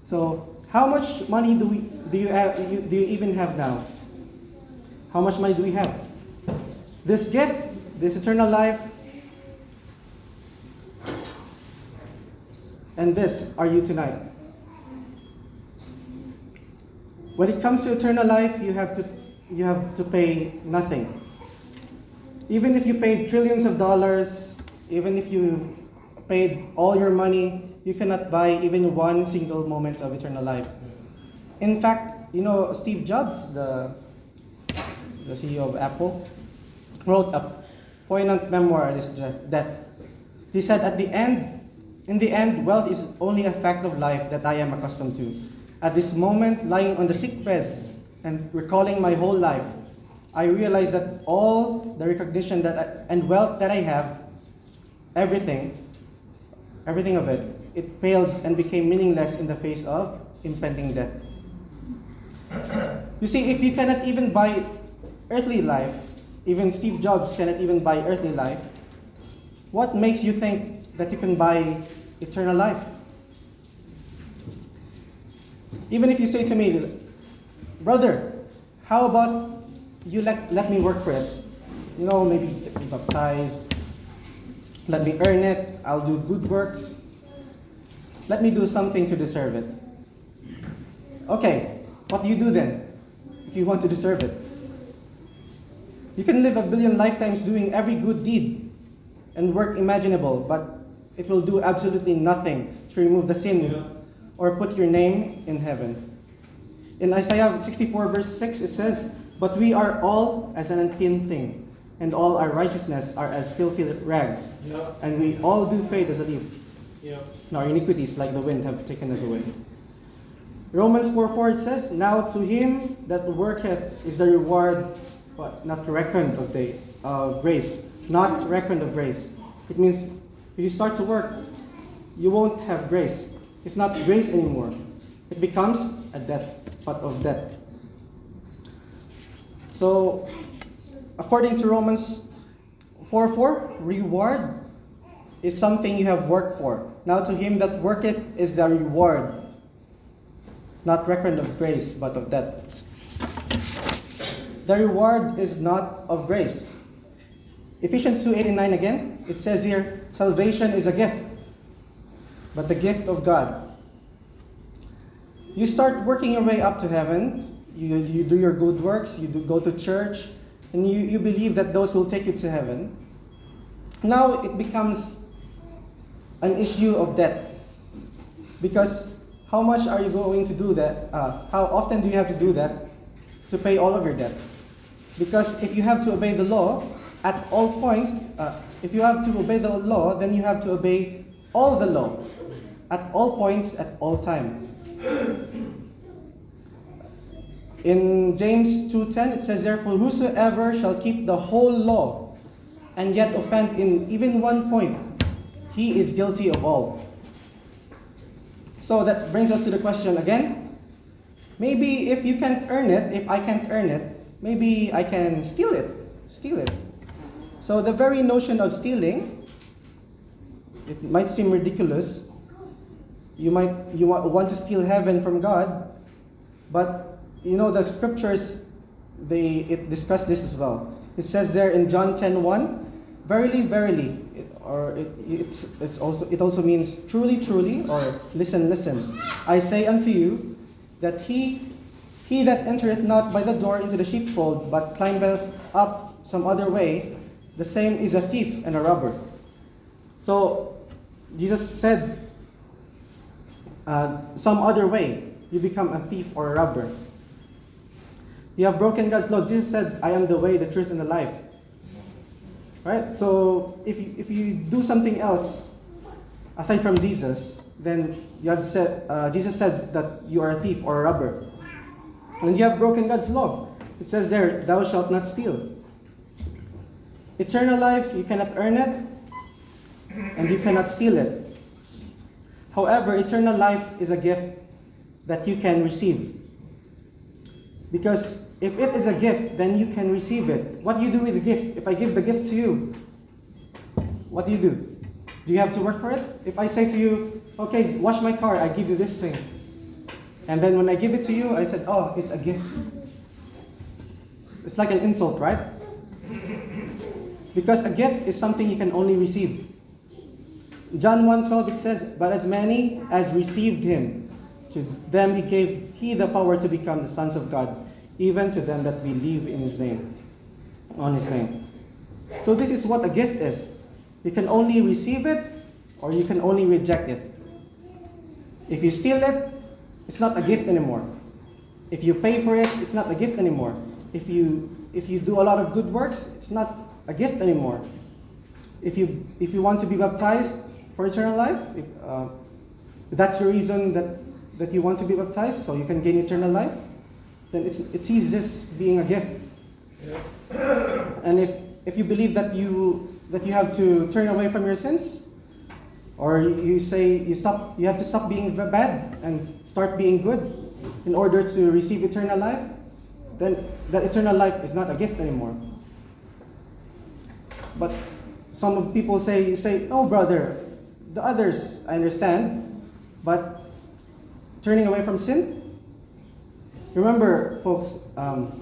So 0.03 0.55
how 0.69 0.87
much 0.87 1.27
money 1.27 1.55
do 1.55 1.67
we 1.67 1.79
do 2.11 2.17
you, 2.17 2.27
have, 2.27 2.57
do 2.57 2.95
you 2.95 3.05
even 3.05 3.33
have 3.35 3.57
now? 3.57 3.83
How 5.13 5.19
much 5.19 5.39
money 5.39 5.53
do 5.53 5.63
we 5.63 5.71
have? 5.73 6.07
This 7.03 7.27
gift, 7.27 7.55
this 7.99 8.15
eternal 8.15 8.49
life, 8.49 8.79
and 12.95 13.13
this 13.15 13.53
are 13.57 13.67
you 13.67 13.81
tonight. 13.81 14.15
When 17.35 17.49
it 17.49 17.61
comes 17.61 17.83
to 17.83 17.93
eternal 17.93 18.25
life, 18.25 18.61
you 18.61 18.71
have 18.71 18.93
to 18.95 19.05
you 19.51 19.65
have 19.65 19.93
to 19.95 20.03
pay 20.03 20.53
nothing. 20.63 21.19
Even 22.47 22.75
if 22.75 22.87
you 22.87 22.93
paid 22.93 23.27
trillions 23.27 23.65
of 23.65 23.77
dollars, 23.77 24.61
even 24.89 25.17
if 25.17 25.31
you 25.31 25.75
paid 26.29 26.67
all 26.75 26.95
your 26.95 27.09
money, 27.09 27.67
you 27.83 27.93
cannot 27.93 28.31
buy 28.31 28.59
even 28.63 28.95
one 28.95 29.25
single 29.25 29.67
moment 29.67 30.01
of 30.01 30.13
eternal 30.13 30.43
life. 30.43 30.67
In 31.59 31.81
fact, 31.81 32.33
you 32.33 32.43
know 32.43 32.71
Steve 32.71 33.03
Jobs, 33.03 33.51
the 33.53 33.91
the 35.27 35.33
CEO 35.33 35.69
of 35.69 35.75
Apple, 35.75 36.27
wrote 37.05 37.33
a 37.33 37.63
poignant 38.07 38.51
memoir 38.51 38.89
on 38.89 38.95
his 38.95 39.09
death. 39.49 39.69
He 40.53 40.61
said, 40.61 40.81
"At 40.81 40.97
the 40.97 41.07
end, 41.07 41.59
in 42.07 42.19
the 42.19 42.31
end, 42.31 42.65
wealth 42.65 42.91
is 42.91 43.13
only 43.21 43.45
a 43.45 43.53
fact 43.53 43.85
of 43.85 43.97
life 43.97 44.29
that 44.29 44.45
I 44.45 44.55
am 44.59 44.73
accustomed 44.73 45.15
to. 45.15 45.31
At 45.81 45.95
this 45.95 46.13
moment, 46.13 46.67
lying 46.67 46.97
on 46.97 47.07
the 47.07 47.13
sick 47.13 47.43
bed 47.45 47.77
and 48.23 48.49
recalling 48.53 49.01
my 49.01 49.13
whole 49.15 49.37
life, 49.37 49.63
I 50.33 50.45
realize 50.45 50.91
that 50.91 51.23
all 51.25 51.95
the 51.97 52.07
recognition 52.07 52.61
that 52.63 52.75
I, 52.77 52.85
and 53.09 53.27
wealth 53.27 53.59
that 53.59 53.71
I 53.71 53.81
have, 53.83 54.23
everything, 55.15 55.75
everything 56.87 57.17
of 57.17 57.27
it, 57.27 57.41
it 57.75 58.01
paled 58.01 58.29
and 58.43 58.55
became 58.55 58.87
meaningless 58.87 59.39
in 59.39 59.47
the 59.47 59.55
face 59.55 59.85
of 59.85 60.19
impending 60.43 60.93
death. 60.93 61.11
You 63.21 63.27
see, 63.27 63.51
if 63.51 63.63
you 63.63 63.71
cannot 63.71 64.03
even 64.03 64.33
buy 64.33 64.63
earthly 65.31 65.61
life, 65.61 65.95
even 66.45 66.71
Steve 66.71 66.99
Jobs 66.99 67.33
cannot 67.33 67.59
even 67.59 67.79
buy 67.79 67.97
earthly 68.05 68.31
life, 68.31 68.59
what 69.71 69.95
makes 69.95 70.23
you 70.23 70.33
think 70.33 70.83
that 70.97 71.11
you 71.11 71.17
can 71.17 71.35
buy 71.35 71.81
eternal 72.19 72.55
life? 72.55 72.77
Even 75.89 76.09
if 76.09 76.19
you 76.19 76.27
say 76.27 76.43
to 76.43 76.55
me, 76.55 76.91
brother, 77.81 78.33
how 78.83 79.05
about 79.07 79.63
you 80.05 80.21
let, 80.21 80.51
let 80.53 80.69
me 80.69 80.79
work 80.79 81.03
for 81.03 81.11
it? 81.11 81.29
You 81.97 82.05
know, 82.05 82.25
maybe 82.25 82.47
me 82.47 82.85
baptized, 82.89 83.73
let 84.87 85.03
me 85.05 85.19
earn 85.25 85.43
it, 85.43 85.79
I'll 85.85 86.05
do 86.05 86.17
good 86.19 86.47
works, 86.47 87.01
let 88.27 88.41
me 88.43 88.51
do 88.51 88.67
something 88.67 89.05
to 89.05 89.15
deserve 89.15 89.55
it. 89.55 89.65
Okay, 91.29 91.79
what 92.09 92.23
do 92.23 92.29
you 92.29 92.35
do 92.35 92.51
then 92.51 92.87
if 93.47 93.55
you 93.55 93.65
want 93.65 93.81
to 93.81 93.87
deserve 93.87 94.23
it? 94.23 94.50
You 96.15 96.23
can 96.23 96.43
live 96.43 96.57
a 96.57 96.63
billion 96.63 96.97
lifetimes 96.97 97.41
doing 97.41 97.73
every 97.73 97.95
good 97.95 98.23
deed 98.23 98.69
and 99.35 99.55
work 99.55 99.77
imaginable, 99.77 100.41
but 100.47 100.79
it 101.17 101.27
will 101.29 101.41
do 101.41 101.61
absolutely 101.61 102.15
nothing 102.15 102.75
to 102.91 103.01
remove 103.01 103.27
the 103.27 103.35
sin 103.35 103.71
Yeah. 103.71 103.83
or 104.37 104.55
put 104.57 104.75
your 104.75 104.87
name 104.87 105.43
in 105.47 105.57
heaven. 105.57 105.95
In 106.99 107.13
Isaiah 107.13 107.59
64, 107.61 108.07
verse 108.09 108.27
6, 108.37 108.61
it 108.61 108.67
says, 108.67 109.11
But 109.39 109.57
we 109.57 109.73
are 109.73 109.99
all 110.01 110.53
as 110.55 110.69
an 110.69 110.79
unclean 110.79 111.27
thing, 111.27 111.67
and 111.99 112.13
all 112.13 112.37
our 112.37 112.49
righteousness 112.49 113.13
are 113.17 113.27
as 113.27 113.51
filthy 113.51 113.83
rags, 114.03 114.53
and 115.01 115.19
we 115.19 115.37
all 115.41 115.65
do 115.65 115.81
fade 115.89 116.09
as 116.09 116.19
a 116.19 116.25
leaf. 116.25 116.43
Yep. 117.01 117.25
And 117.49 117.57
our 117.57 117.65
iniquities, 117.65 118.17
like 118.17 118.33
the 118.33 118.41
wind, 118.41 118.63
have 118.65 118.85
taken 118.85 119.11
us 119.11 119.23
away. 119.23 119.41
Romans 120.73 121.09
4 121.13 121.27
4 121.33 121.53
says, 121.57 121.91
Now 121.91 122.21
to 122.21 122.39
him 122.39 122.95
that 123.07 123.25
worketh 123.25 124.05
is 124.05 124.19
the 124.19 124.25
reward, 124.25 124.87
what? 125.35 125.65
Not 125.65 125.87
reckoned 125.87 126.37
of 126.37 126.53
the 126.53 126.75
uh, 127.03 127.41
grace. 127.41 127.83
Not 128.09 128.47
reckoned 128.47 128.81
of 128.81 128.93
grace. 128.93 129.31
It 129.69 129.79
means 129.79 130.07
if 130.57 130.63
you 130.63 130.69
start 130.69 130.95
to 130.95 131.03
work, 131.03 131.33
you 132.17 132.29
won't 132.29 132.59
have 132.61 132.89
grace. 132.89 133.29
It's 133.65 133.75
not 133.75 133.93
grace 134.05 134.31
anymore. 134.31 134.73
It 135.29 135.39
becomes 135.39 135.89
a 136.13 136.19
debt, 136.19 136.67
but 136.85 136.97
of 136.97 137.23
debt. 137.23 137.53
So, 139.71 140.27
according 141.17 141.57
to 141.57 141.67
Romans 141.67 142.23
4 143.09 143.33
4, 143.33 143.77
reward 143.79 144.59
is 145.41 145.57
something 145.57 145.97
you 145.97 146.05
have 146.05 146.27
worked 146.27 146.59
for. 146.59 146.91
Now 147.05 147.23
to 147.23 147.33
him 147.33 147.57
that 147.59 147.81
worketh 147.81 148.21
is 148.37 148.55
the 148.55 148.69
reward, 148.69 149.33
not 150.85 151.07
record 151.07 151.39
of 151.39 151.57
grace, 151.57 151.93
but 151.93 152.15
of 152.15 152.29
debt. 152.29 152.60
The 154.71 154.87
reward 154.87 155.37
is 155.37 155.59
not 155.59 156.05
of 156.07 156.27
grace. 156.27 156.71
Ephesians 157.81 158.23
2 158.23 158.35
8 158.35 158.45
and 158.45 158.55
9 158.55 158.71
again, 158.71 159.25
it 159.27 159.37
says 159.37 159.65
here, 159.65 160.07
salvation 160.11 160.71
is 160.71 160.87
a 160.87 160.93
gift, 160.93 161.21
but 162.55 162.69
the 162.69 162.75
gift 162.75 163.09
of 163.09 163.25
God. 163.25 163.75
You 165.57 165.67
start 165.67 166.05
working 166.05 166.31
your 166.31 166.43
way 166.43 166.61
up 166.61 166.79
to 166.79 166.87
heaven, 166.87 167.65
you, 167.75 167.97
you 167.97 168.23
do 168.23 168.39
your 168.39 168.53
good 168.53 168.79
works, 168.79 169.19
you 169.19 169.27
do, 169.27 169.43
go 169.43 169.59
to 169.59 169.73
church, 169.73 170.29
and 170.71 170.89
you, 170.89 170.99
you 171.01 171.19
believe 171.19 171.53
that 171.55 171.73
those 171.73 171.93
will 171.93 172.05
take 172.05 172.25
you 172.25 172.31
to 172.31 172.49
heaven. 172.49 172.95
Now 174.03 174.41
it 174.41 174.57
becomes 174.57 175.19
an 176.41 176.57
issue 176.57 176.95
of 176.95 177.17
debt. 177.17 177.59
Because 178.61 179.15
how 179.49 179.61
much 179.61 179.85
are 179.89 180.01
you 180.01 180.07
going 180.07 180.45
to 180.45 180.53
do 180.53 180.73
that? 180.75 181.09
Uh, 181.11 181.45
how 181.51 181.65
often 181.65 181.99
do 181.99 182.07
you 182.07 182.15
have 182.15 182.29
to 182.29 182.39
do 182.39 182.53
that 182.53 182.87
to 183.49 183.57
pay 183.57 183.77
all 183.77 183.93
of 183.93 184.05
your 184.05 184.15
debt? 184.15 184.31
Because 185.21 185.61
if 185.61 185.75
you 185.75 185.83
have 185.83 186.03
to 186.05 186.13
obey 186.13 186.33
the 186.33 186.43
law 186.43 186.81
at 187.23 187.45
all 187.51 187.79
points, 187.79 188.09
uh, 188.39 188.59
if 188.81 188.89
you 188.89 189.03
have 189.05 189.23
to 189.29 189.37
obey 189.37 189.59
the 189.59 189.69
law, 189.69 190.17
then 190.17 190.33
you 190.33 190.41
have 190.41 190.59
to 190.65 190.71
obey 190.71 191.23
all 191.53 191.77
the 191.77 191.85
law 191.85 192.17
at 192.89 193.05
all 193.13 193.37
points 193.37 193.77
at 193.77 193.93
all 193.99 194.17
time. 194.17 194.65
In 197.83 198.35
James 198.35 198.91
2:10 198.91 199.37
it 199.37 199.43
says 199.43 199.61
therefore 199.61 199.97
whosoever 199.97 200.73
shall 200.73 200.97
keep 200.97 201.27
the 201.29 201.37
whole 201.37 201.69
law 201.71 202.33
and 202.97 203.13
yet 203.13 203.35
offend 203.35 203.79
in 203.79 204.09
even 204.09 204.41
one 204.41 204.69
point 204.73 204.97
he 205.77 205.99
is 205.99 206.13
guilty 206.13 206.49
of 206.49 206.65
all. 206.65 207.05
So 208.81 209.05
that 209.05 209.31
brings 209.31 209.51
us 209.51 209.65
to 209.65 209.69
the 209.69 209.77
question 209.77 210.17
again. 210.17 210.77
Maybe 211.59 212.09
if 212.09 212.25
you 212.25 212.37
can't 212.37 212.65
earn 212.69 212.89
it, 212.89 213.13
if 213.13 213.29
I 213.29 213.37
can't 213.37 213.69
earn 213.69 213.89
it, 213.89 214.20
maybe 214.41 214.91
I 214.93 215.03
can 215.03 215.41
steal 215.43 215.71
it. 215.73 215.89
Steal 216.27 216.57
it. 216.59 216.71
So 217.59 217.81
the 217.81 217.93
very 217.93 218.21
notion 218.23 218.59
of 218.59 218.73
stealing, 218.73 219.47
it 220.87 221.03
might 221.03 221.29
seem 221.29 221.51
ridiculous. 221.51 222.27
You 223.37 223.51
might 223.51 223.73
you 223.93 224.07
want 224.07 224.49
to 224.49 224.55
steal 224.55 224.81
heaven 224.81 225.21
from 225.23 225.41
God, 225.41 225.89
but 226.71 227.19
you 227.43 227.57
know 227.57 227.71
the 227.71 227.85
scriptures 227.85 228.65
they 229.27 229.65
it 229.69 229.89
discuss 229.89 230.25
this 230.25 230.43
as 230.43 230.55
well. 230.55 230.93
It 231.17 231.23
says 231.23 231.53
there 231.53 231.69
in 231.71 231.89
John 231.89 232.17
10:1, 232.17 232.85
verily, 233.25 233.61
verily, 233.63 234.17
it- 234.35 234.47
or 234.63 234.93
it, 234.95 235.09
it's, 235.27 235.67
it's 235.81 235.97
also, 235.99 236.29
it 236.29 236.39
also 236.39 236.61
means 236.61 236.99
truly, 237.09 237.37
truly, 237.37 237.83
or 237.89 238.21
listen, 238.35 238.69
listen. 238.69 239.03
I 239.47 239.59
say 239.59 239.85
unto 239.87 240.09
you 240.09 240.55
that 241.01 241.19
he, 241.21 241.70
he 242.31 242.43
that 242.43 242.65
entereth 242.65 243.03
not 243.03 243.33
by 243.33 243.43
the 243.43 243.51
door 243.51 243.81
into 243.81 243.97
the 243.97 244.05
sheepfold, 244.05 244.71
but 244.71 244.95
climbeth 244.95 245.53
up 245.75 246.15
some 246.23 246.47
other 246.47 246.71
way, 246.71 247.13
the 247.57 247.65
same 247.65 247.99
is 247.99 248.15
a 248.15 248.21
thief 248.21 248.65
and 248.65 248.73
a 248.73 248.79
robber. 248.79 249.11
So 250.19 250.79
Jesus 251.35 251.59
said, 251.59 252.31
uh, 253.85 254.21
some 254.37 254.59
other 254.59 254.87
way, 254.87 255.27
you 255.51 255.59
become 255.59 255.91
a 255.91 255.99
thief 256.07 256.25
or 256.33 256.53
a 256.53 256.55
robber. 256.55 256.89
You 258.55 258.63
have 258.67 258.79
broken 258.79 259.09
God's 259.09 259.29
law. 259.29 259.45
Jesus 259.45 259.69
said, 259.69 259.99
I 260.01 260.11
am 260.11 260.25
the 260.25 260.37
way, 260.37 260.55
the 260.55 260.71
truth, 260.71 260.89
and 260.89 260.97
the 260.97 261.03
life. 261.03 261.35
Right? 262.85 263.11
So 263.17 263.77
if 263.85 263.99
you, 263.99 264.15
if 264.17 264.31
you 264.31 264.53
do 264.53 264.81
something 264.81 265.19
else 265.19 265.67
aside 266.55 266.79
from 266.79 266.97
Jesus, 266.97 267.61
then 267.77 268.15
had 268.45 268.63
said, 268.63 269.03
uh, 269.09 269.29
Jesus 269.31 269.59
said 269.59 269.91
that 269.91 270.23
you 270.29 270.41
are 270.41 270.51
a 270.51 270.59
thief 270.61 270.79
or 270.85 271.01
a 271.01 271.11
robber. 271.11 271.50
And 272.41 272.57
you 272.57 272.63
have 272.63 272.79
broken 272.79 273.07
God's 273.07 273.29
law. 273.29 273.67
It 273.99 274.05
says 274.05 274.29
there, 274.29 274.63
thou 274.65 274.83
shalt 274.83 275.11
not 275.11 275.27
steal. 275.27 275.69
Eternal 277.37 277.79
life, 277.79 278.13
you 278.15 278.23
cannot 278.23 278.53
earn 278.55 278.77
it, 278.77 279.05
and 280.37 280.49
you 280.49 280.59
cannot 280.59 280.89
steal 280.89 281.17
it. 281.17 281.55
However, 282.73 283.15
eternal 283.15 283.55
life 283.55 283.85
is 283.99 284.11
a 284.11 284.17
gift 284.17 284.57
that 285.27 285.47
you 285.47 285.55
can 285.55 285.83
receive. 285.83 286.35
Because 287.91 288.55
if 288.61 288.77
it 288.79 288.95
is 288.95 289.07
a 289.07 289.13
gift, 289.13 289.57
then 289.57 289.77
you 289.77 289.93
can 289.93 290.11
receive 290.11 290.49
it. 290.49 290.81
What 290.81 290.97
do 290.97 291.05
you 291.05 291.11
do 291.11 291.19
with 291.19 291.33
the 291.33 291.39
gift? 291.39 291.77
If 291.77 291.87
I 291.87 291.93
give 291.93 292.15
the 292.15 292.21
gift 292.21 292.47
to 292.49 292.55
you, 292.55 292.93
what 294.29 294.45
do 294.45 294.51
you 294.51 294.57
do? 294.57 294.97
Do 295.45 295.53
you 295.53 295.59
have 295.59 295.73
to 295.73 295.81
work 295.81 295.99
for 295.99 296.11
it? 296.11 296.23
If 296.45 296.57
I 296.57 296.67
say 296.67 296.89
to 296.89 296.97
you, 296.97 297.41
okay, 297.59 297.95
wash 297.97 298.21
my 298.21 298.31
car, 298.31 298.55
I 298.55 298.69
give 298.69 298.89
you 298.89 298.95
this 298.95 299.19
thing. 299.19 299.35
And 300.51 300.59
then 300.59 300.75
when 300.75 300.89
I 300.89 300.95
give 300.95 301.13
it 301.13 301.23
to 301.27 301.31
you, 301.31 301.55
I 301.55 301.63
said, 301.65 301.85
oh, 301.87 302.13
it's 302.17 302.29
a 302.31 302.37
gift. 302.37 302.59
It's 304.65 304.77
like 304.77 304.91
an 304.91 304.99
insult, 304.99 305.39
right? 305.39 305.57
Because 307.55 307.85
a 307.85 307.89
gift 307.89 308.27
is 308.27 308.37
something 308.37 308.69
you 308.69 308.75
can 308.75 308.91
only 308.91 309.15
receive. 309.15 309.65
John 310.99 311.23
1:12 311.23 311.71
it 311.71 311.77
says, 311.79 312.03
"But 312.19 312.35
as 312.35 312.45
many 312.45 312.99
as 313.11 313.31
received 313.31 313.81
him, 313.81 314.27
to 314.75 314.83
them 315.07 315.35
he 315.35 315.41
gave 315.41 315.87
he 315.95 316.15
the 316.15 316.27
power 316.27 316.59
to 316.59 316.67
become 316.67 317.01
the 317.01 317.07
sons 317.07 317.39
of 317.39 317.49
God, 317.49 317.71
even 318.19 318.51
to 318.51 318.59
them 318.59 318.83
that 318.83 319.03
believe 319.07 319.47
in 319.47 319.59
his 319.59 319.79
name, 319.79 320.13
on 320.99 321.15
his 321.15 321.31
name." 321.31 321.63
So 322.43 322.53
this 322.53 322.71
is 322.71 322.85
what 322.85 323.07
a 323.07 323.09
gift 323.09 323.39
is. 323.39 323.71
You 324.27 324.31
can 324.31 324.51
only 324.51 324.83
receive 324.83 325.25
it 325.25 325.47
or 326.03 326.11
you 326.11 326.27
can 326.27 326.43
only 326.43 326.67
reject 326.67 327.07
it. 327.07 327.23
If 328.67 328.83
you 328.83 328.91
steal 328.91 329.23
it, 329.23 329.60
it's 330.07 330.19
not 330.19 330.37
a 330.37 330.41
gift 330.41 330.67
anymore. 330.67 331.07
If 331.91 332.03
you 332.03 332.13
pay 332.13 332.43
for 332.43 332.55
it, 332.55 332.67
it's 332.79 332.93
not 332.93 333.11
a 333.11 333.15
gift 333.15 333.37
anymore. 333.37 333.75
If 334.13 334.29
you 334.29 334.69
if 334.93 335.09
you 335.09 335.19
do 335.19 335.39
a 335.39 335.43
lot 335.43 335.57
of 335.57 335.73
good 335.73 335.85
works, 335.91 336.27
it's 336.37 336.51
not 336.51 336.75
a 337.07 337.13
gift 337.13 337.41
anymore. 337.41 337.83
If 338.81 338.97
you 338.97 339.25
if 339.39 339.53
you 339.53 339.61
want 339.61 339.79
to 339.81 339.87
be 339.87 339.95
baptized 339.95 340.57
for 340.95 341.05
eternal 341.07 341.37
life, 341.37 341.59
if, 341.75 341.85
uh, 342.03 342.27
that's 343.11 343.37
the 343.37 343.45
reason 343.45 343.93
that 343.93 344.19
that 344.57 344.73
you 344.73 344.81
want 344.81 344.99
to 344.99 345.05
be 345.05 345.15
baptized, 345.15 345.63
so 345.63 345.75
you 345.75 345.85
can 345.85 346.01
gain 346.01 346.17
eternal 346.17 346.49
life, 346.49 346.71
then 347.51 347.65
it's 347.65 347.79
it 347.93 348.03
sees 348.03 348.31
this 348.31 348.65
being 348.77 348.99
a 348.99 349.03
gift. 349.03 349.27
And 351.23 351.39
if 351.39 351.55
if 351.85 351.97
you 351.97 352.03
believe 352.03 352.33
that 352.33 352.55
you 352.55 353.07
that 353.31 353.45
you 353.45 353.53
have 353.53 353.75
to 353.77 354.11
turn 354.11 354.27
away 354.27 354.49
from 354.49 354.65
your 354.65 354.75
sins, 354.75 355.23
or 356.21 356.39
you 356.39 356.77
say 356.77 357.17
you 357.17 357.33
stop 357.33 357.73
you 357.81 357.89
have 357.89 357.97
to 357.97 358.05
stop 358.05 358.29
being 358.29 358.53
bad 358.55 359.17
and 359.25 359.41
start 359.65 359.97
being 359.97 360.21
good 360.21 360.39
in 361.09 361.17
order 361.17 361.41
to 361.41 361.71
receive 361.73 362.05
eternal 362.05 362.37
life, 362.37 362.61
then 363.41 363.57
that 363.89 364.05
eternal 364.05 364.37
life 364.37 364.63
is 364.63 364.73
not 364.77 364.89
a 364.89 364.93
gift 364.93 365.19
anymore. 365.19 365.57
But 367.81 367.91
some 368.51 368.93
people 368.93 369.17
say 369.17 369.49
you 369.49 369.57
say, 369.57 369.89
"No, 369.89 370.05
brother, 370.05 370.61
the 371.17 371.25
others 371.25 371.81
I 371.89 371.97
understand, 371.97 372.69
but 373.25 373.65
turning 374.61 374.85
away 374.85 375.01
from 375.01 375.17
sin." 375.17 375.57
Remember, 376.93 377.65
folks, 377.65 377.97
um, 378.15 378.61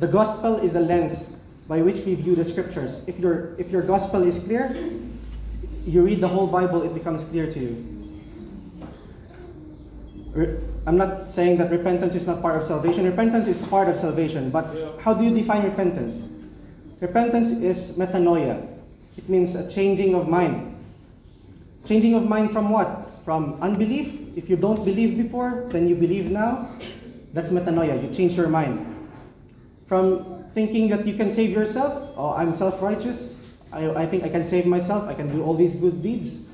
the 0.00 0.08
gospel 0.08 0.56
is 0.56 0.72
a 0.72 0.80
lens 0.80 1.36
by 1.68 1.84
which 1.84 2.00
we 2.08 2.16
view 2.16 2.32
the 2.32 2.48
scriptures. 2.48 3.04
If 3.04 3.20
your 3.20 3.52
if 3.60 3.68
your 3.68 3.84
gospel 3.84 4.24
is 4.24 4.40
clear, 4.40 4.72
you 5.86 6.02
read 6.02 6.20
the 6.20 6.28
whole 6.28 6.46
Bible, 6.46 6.82
it 6.82 6.94
becomes 6.94 7.24
clear 7.24 7.50
to 7.50 7.58
you. 7.58 8.02
I'm 10.86 10.96
not 10.96 11.30
saying 11.30 11.58
that 11.58 11.70
repentance 11.70 12.14
is 12.14 12.26
not 12.26 12.40
part 12.40 12.56
of 12.56 12.64
salvation. 12.64 13.04
Repentance 13.04 13.46
is 13.46 13.62
part 13.62 13.88
of 13.88 13.96
salvation, 13.96 14.50
but 14.50 14.66
how 15.00 15.12
do 15.12 15.24
you 15.24 15.34
define 15.34 15.62
repentance? 15.62 16.28
Repentance 17.00 17.50
is 17.50 17.96
metanoia. 17.98 18.66
It 19.16 19.28
means 19.28 19.54
a 19.54 19.68
changing 19.68 20.14
of 20.14 20.28
mind. 20.28 20.74
Changing 21.84 22.14
of 22.14 22.24
mind 22.24 22.52
from 22.52 22.70
what? 22.70 23.10
From 23.24 23.60
unbelief. 23.60 24.36
If 24.36 24.48
you 24.48 24.56
don't 24.56 24.84
believe 24.84 25.18
before, 25.18 25.66
then 25.68 25.86
you 25.86 25.94
believe 25.94 26.30
now. 26.30 26.70
That's 27.34 27.50
metanoia. 27.50 28.00
You 28.02 28.12
change 28.14 28.36
your 28.36 28.48
mind. 28.48 28.86
From 29.86 30.44
thinking 30.52 30.88
that 30.88 31.06
you 31.06 31.14
can 31.14 31.28
save 31.28 31.50
yourself, 31.50 32.14
oh, 32.16 32.32
I'm 32.34 32.54
self 32.54 32.80
righteous. 32.80 33.41
I, 33.72 34.02
I 34.02 34.06
think 34.06 34.24
I 34.24 34.28
can 34.28 34.44
save 34.44 34.66
myself. 34.66 35.08
I 35.08 35.14
can 35.14 35.30
do 35.32 35.42
all 35.42 35.54
these 35.54 35.74
good 35.74 36.02
deeds. 36.02 36.46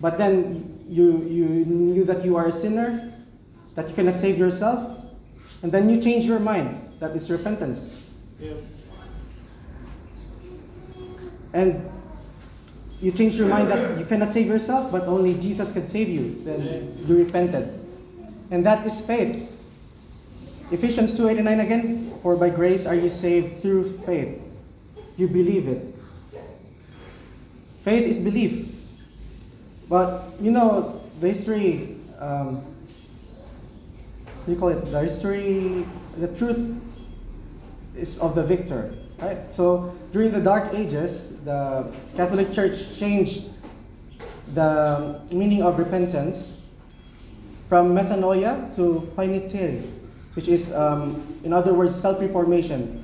But 0.00 0.18
then 0.18 0.84
you, 0.88 1.22
you 1.24 1.44
knew 1.44 2.04
that 2.04 2.24
you 2.24 2.36
are 2.36 2.46
a 2.46 2.52
sinner, 2.52 3.12
that 3.74 3.88
you 3.88 3.94
cannot 3.94 4.14
save 4.14 4.38
yourself. 4.38 4.98
And 5.62 5.72
then 5.72 5.88
you 5.88 6.00
change 6.00 6.24
your 6.24 6.38
mind. 6.38 6.80
That 7.00 7.16
is 7.16 7.30
repentance. 7.30 7.94
Yeah. 8.38 8.52
and 11.56 11.88
you 13.00 13.10
change 13.10 13.36
your 13.36 13.48
mind 13.48 13.68
that 13.68 13.98
you 13.98 14.04
cannot 14.04 14.30
save 14.30 14.46
yourself, 14.46 14.92
but 14.92 15.04
only 15.04 15.34
Jesus 15.34 15.72
can 15.72 15.86
save 15.86 16.08
you, 16.08 16.36
then 16.44 16.94
you 17.06 17.16
repented. 17.16 17.72
And 18.50 18.64
that 18.64 18.86
is 18.86 19.00
faith. 19.00 19.50
Ephesians 20.70 21.16
2 21.16 21.28
8 21.28 21.36
and 21.38 21.44
9 21.46 21.60
again. 21.60 22.12
For 22.22 22.36
by 22.36 22.50
grace 22.50 22.86
are 22.86 22.94
you 22.94 23.08
saved 23.08 23.62
through 23.62 23.98
faith. 24.04 24.40
You 25.16 25.28
believe 25.28 25.68
it. 25.68 25.95
Faith 27.86 28.02
is 28.02 28.18
belief. 28.18 28.66
But 29.88 30.24
you 30.40 30.50
know, 30.50 31.00
the 31.20 31.28
history, 31.28 31.94
um, 32.18 32.66
you 34.48 34.56
call 34.56 34.70
it? 34.70 34.84
The 34.86 35.02
history, 35.02 35.86
the 36.18 36.26
truth 36.34 36.82
is 37.94 38.18
of 38.18 38.34
the 38.34 38.42
victor. 38.42 38.92
Right? 39.22 39.38
So 39.54 39.94
during 40.10 40.32
the 40.32 40.40
Dark 40.40 40.74
Ages, 40.74 41.28
the 41.44 41.86
Catholic 42.16 42.52
Church 42.52 42.98
changed 42.98 43.50
the 44.54 45.22
meaning 45.30 45.62
of 45.62 45.78
repentance 45.78 46.58
from 47.68 47.94
metanoia 47.94 48.74
to 48.74 49.08
painiteri, 49.14 49.86
which 50.34 50.48
is, 50.48 50.74
um, 50.74 51.22
in 51.44 51.52
other 51.52 51.72
words, 51.72 51.94
self-reformation. 51.94 52.98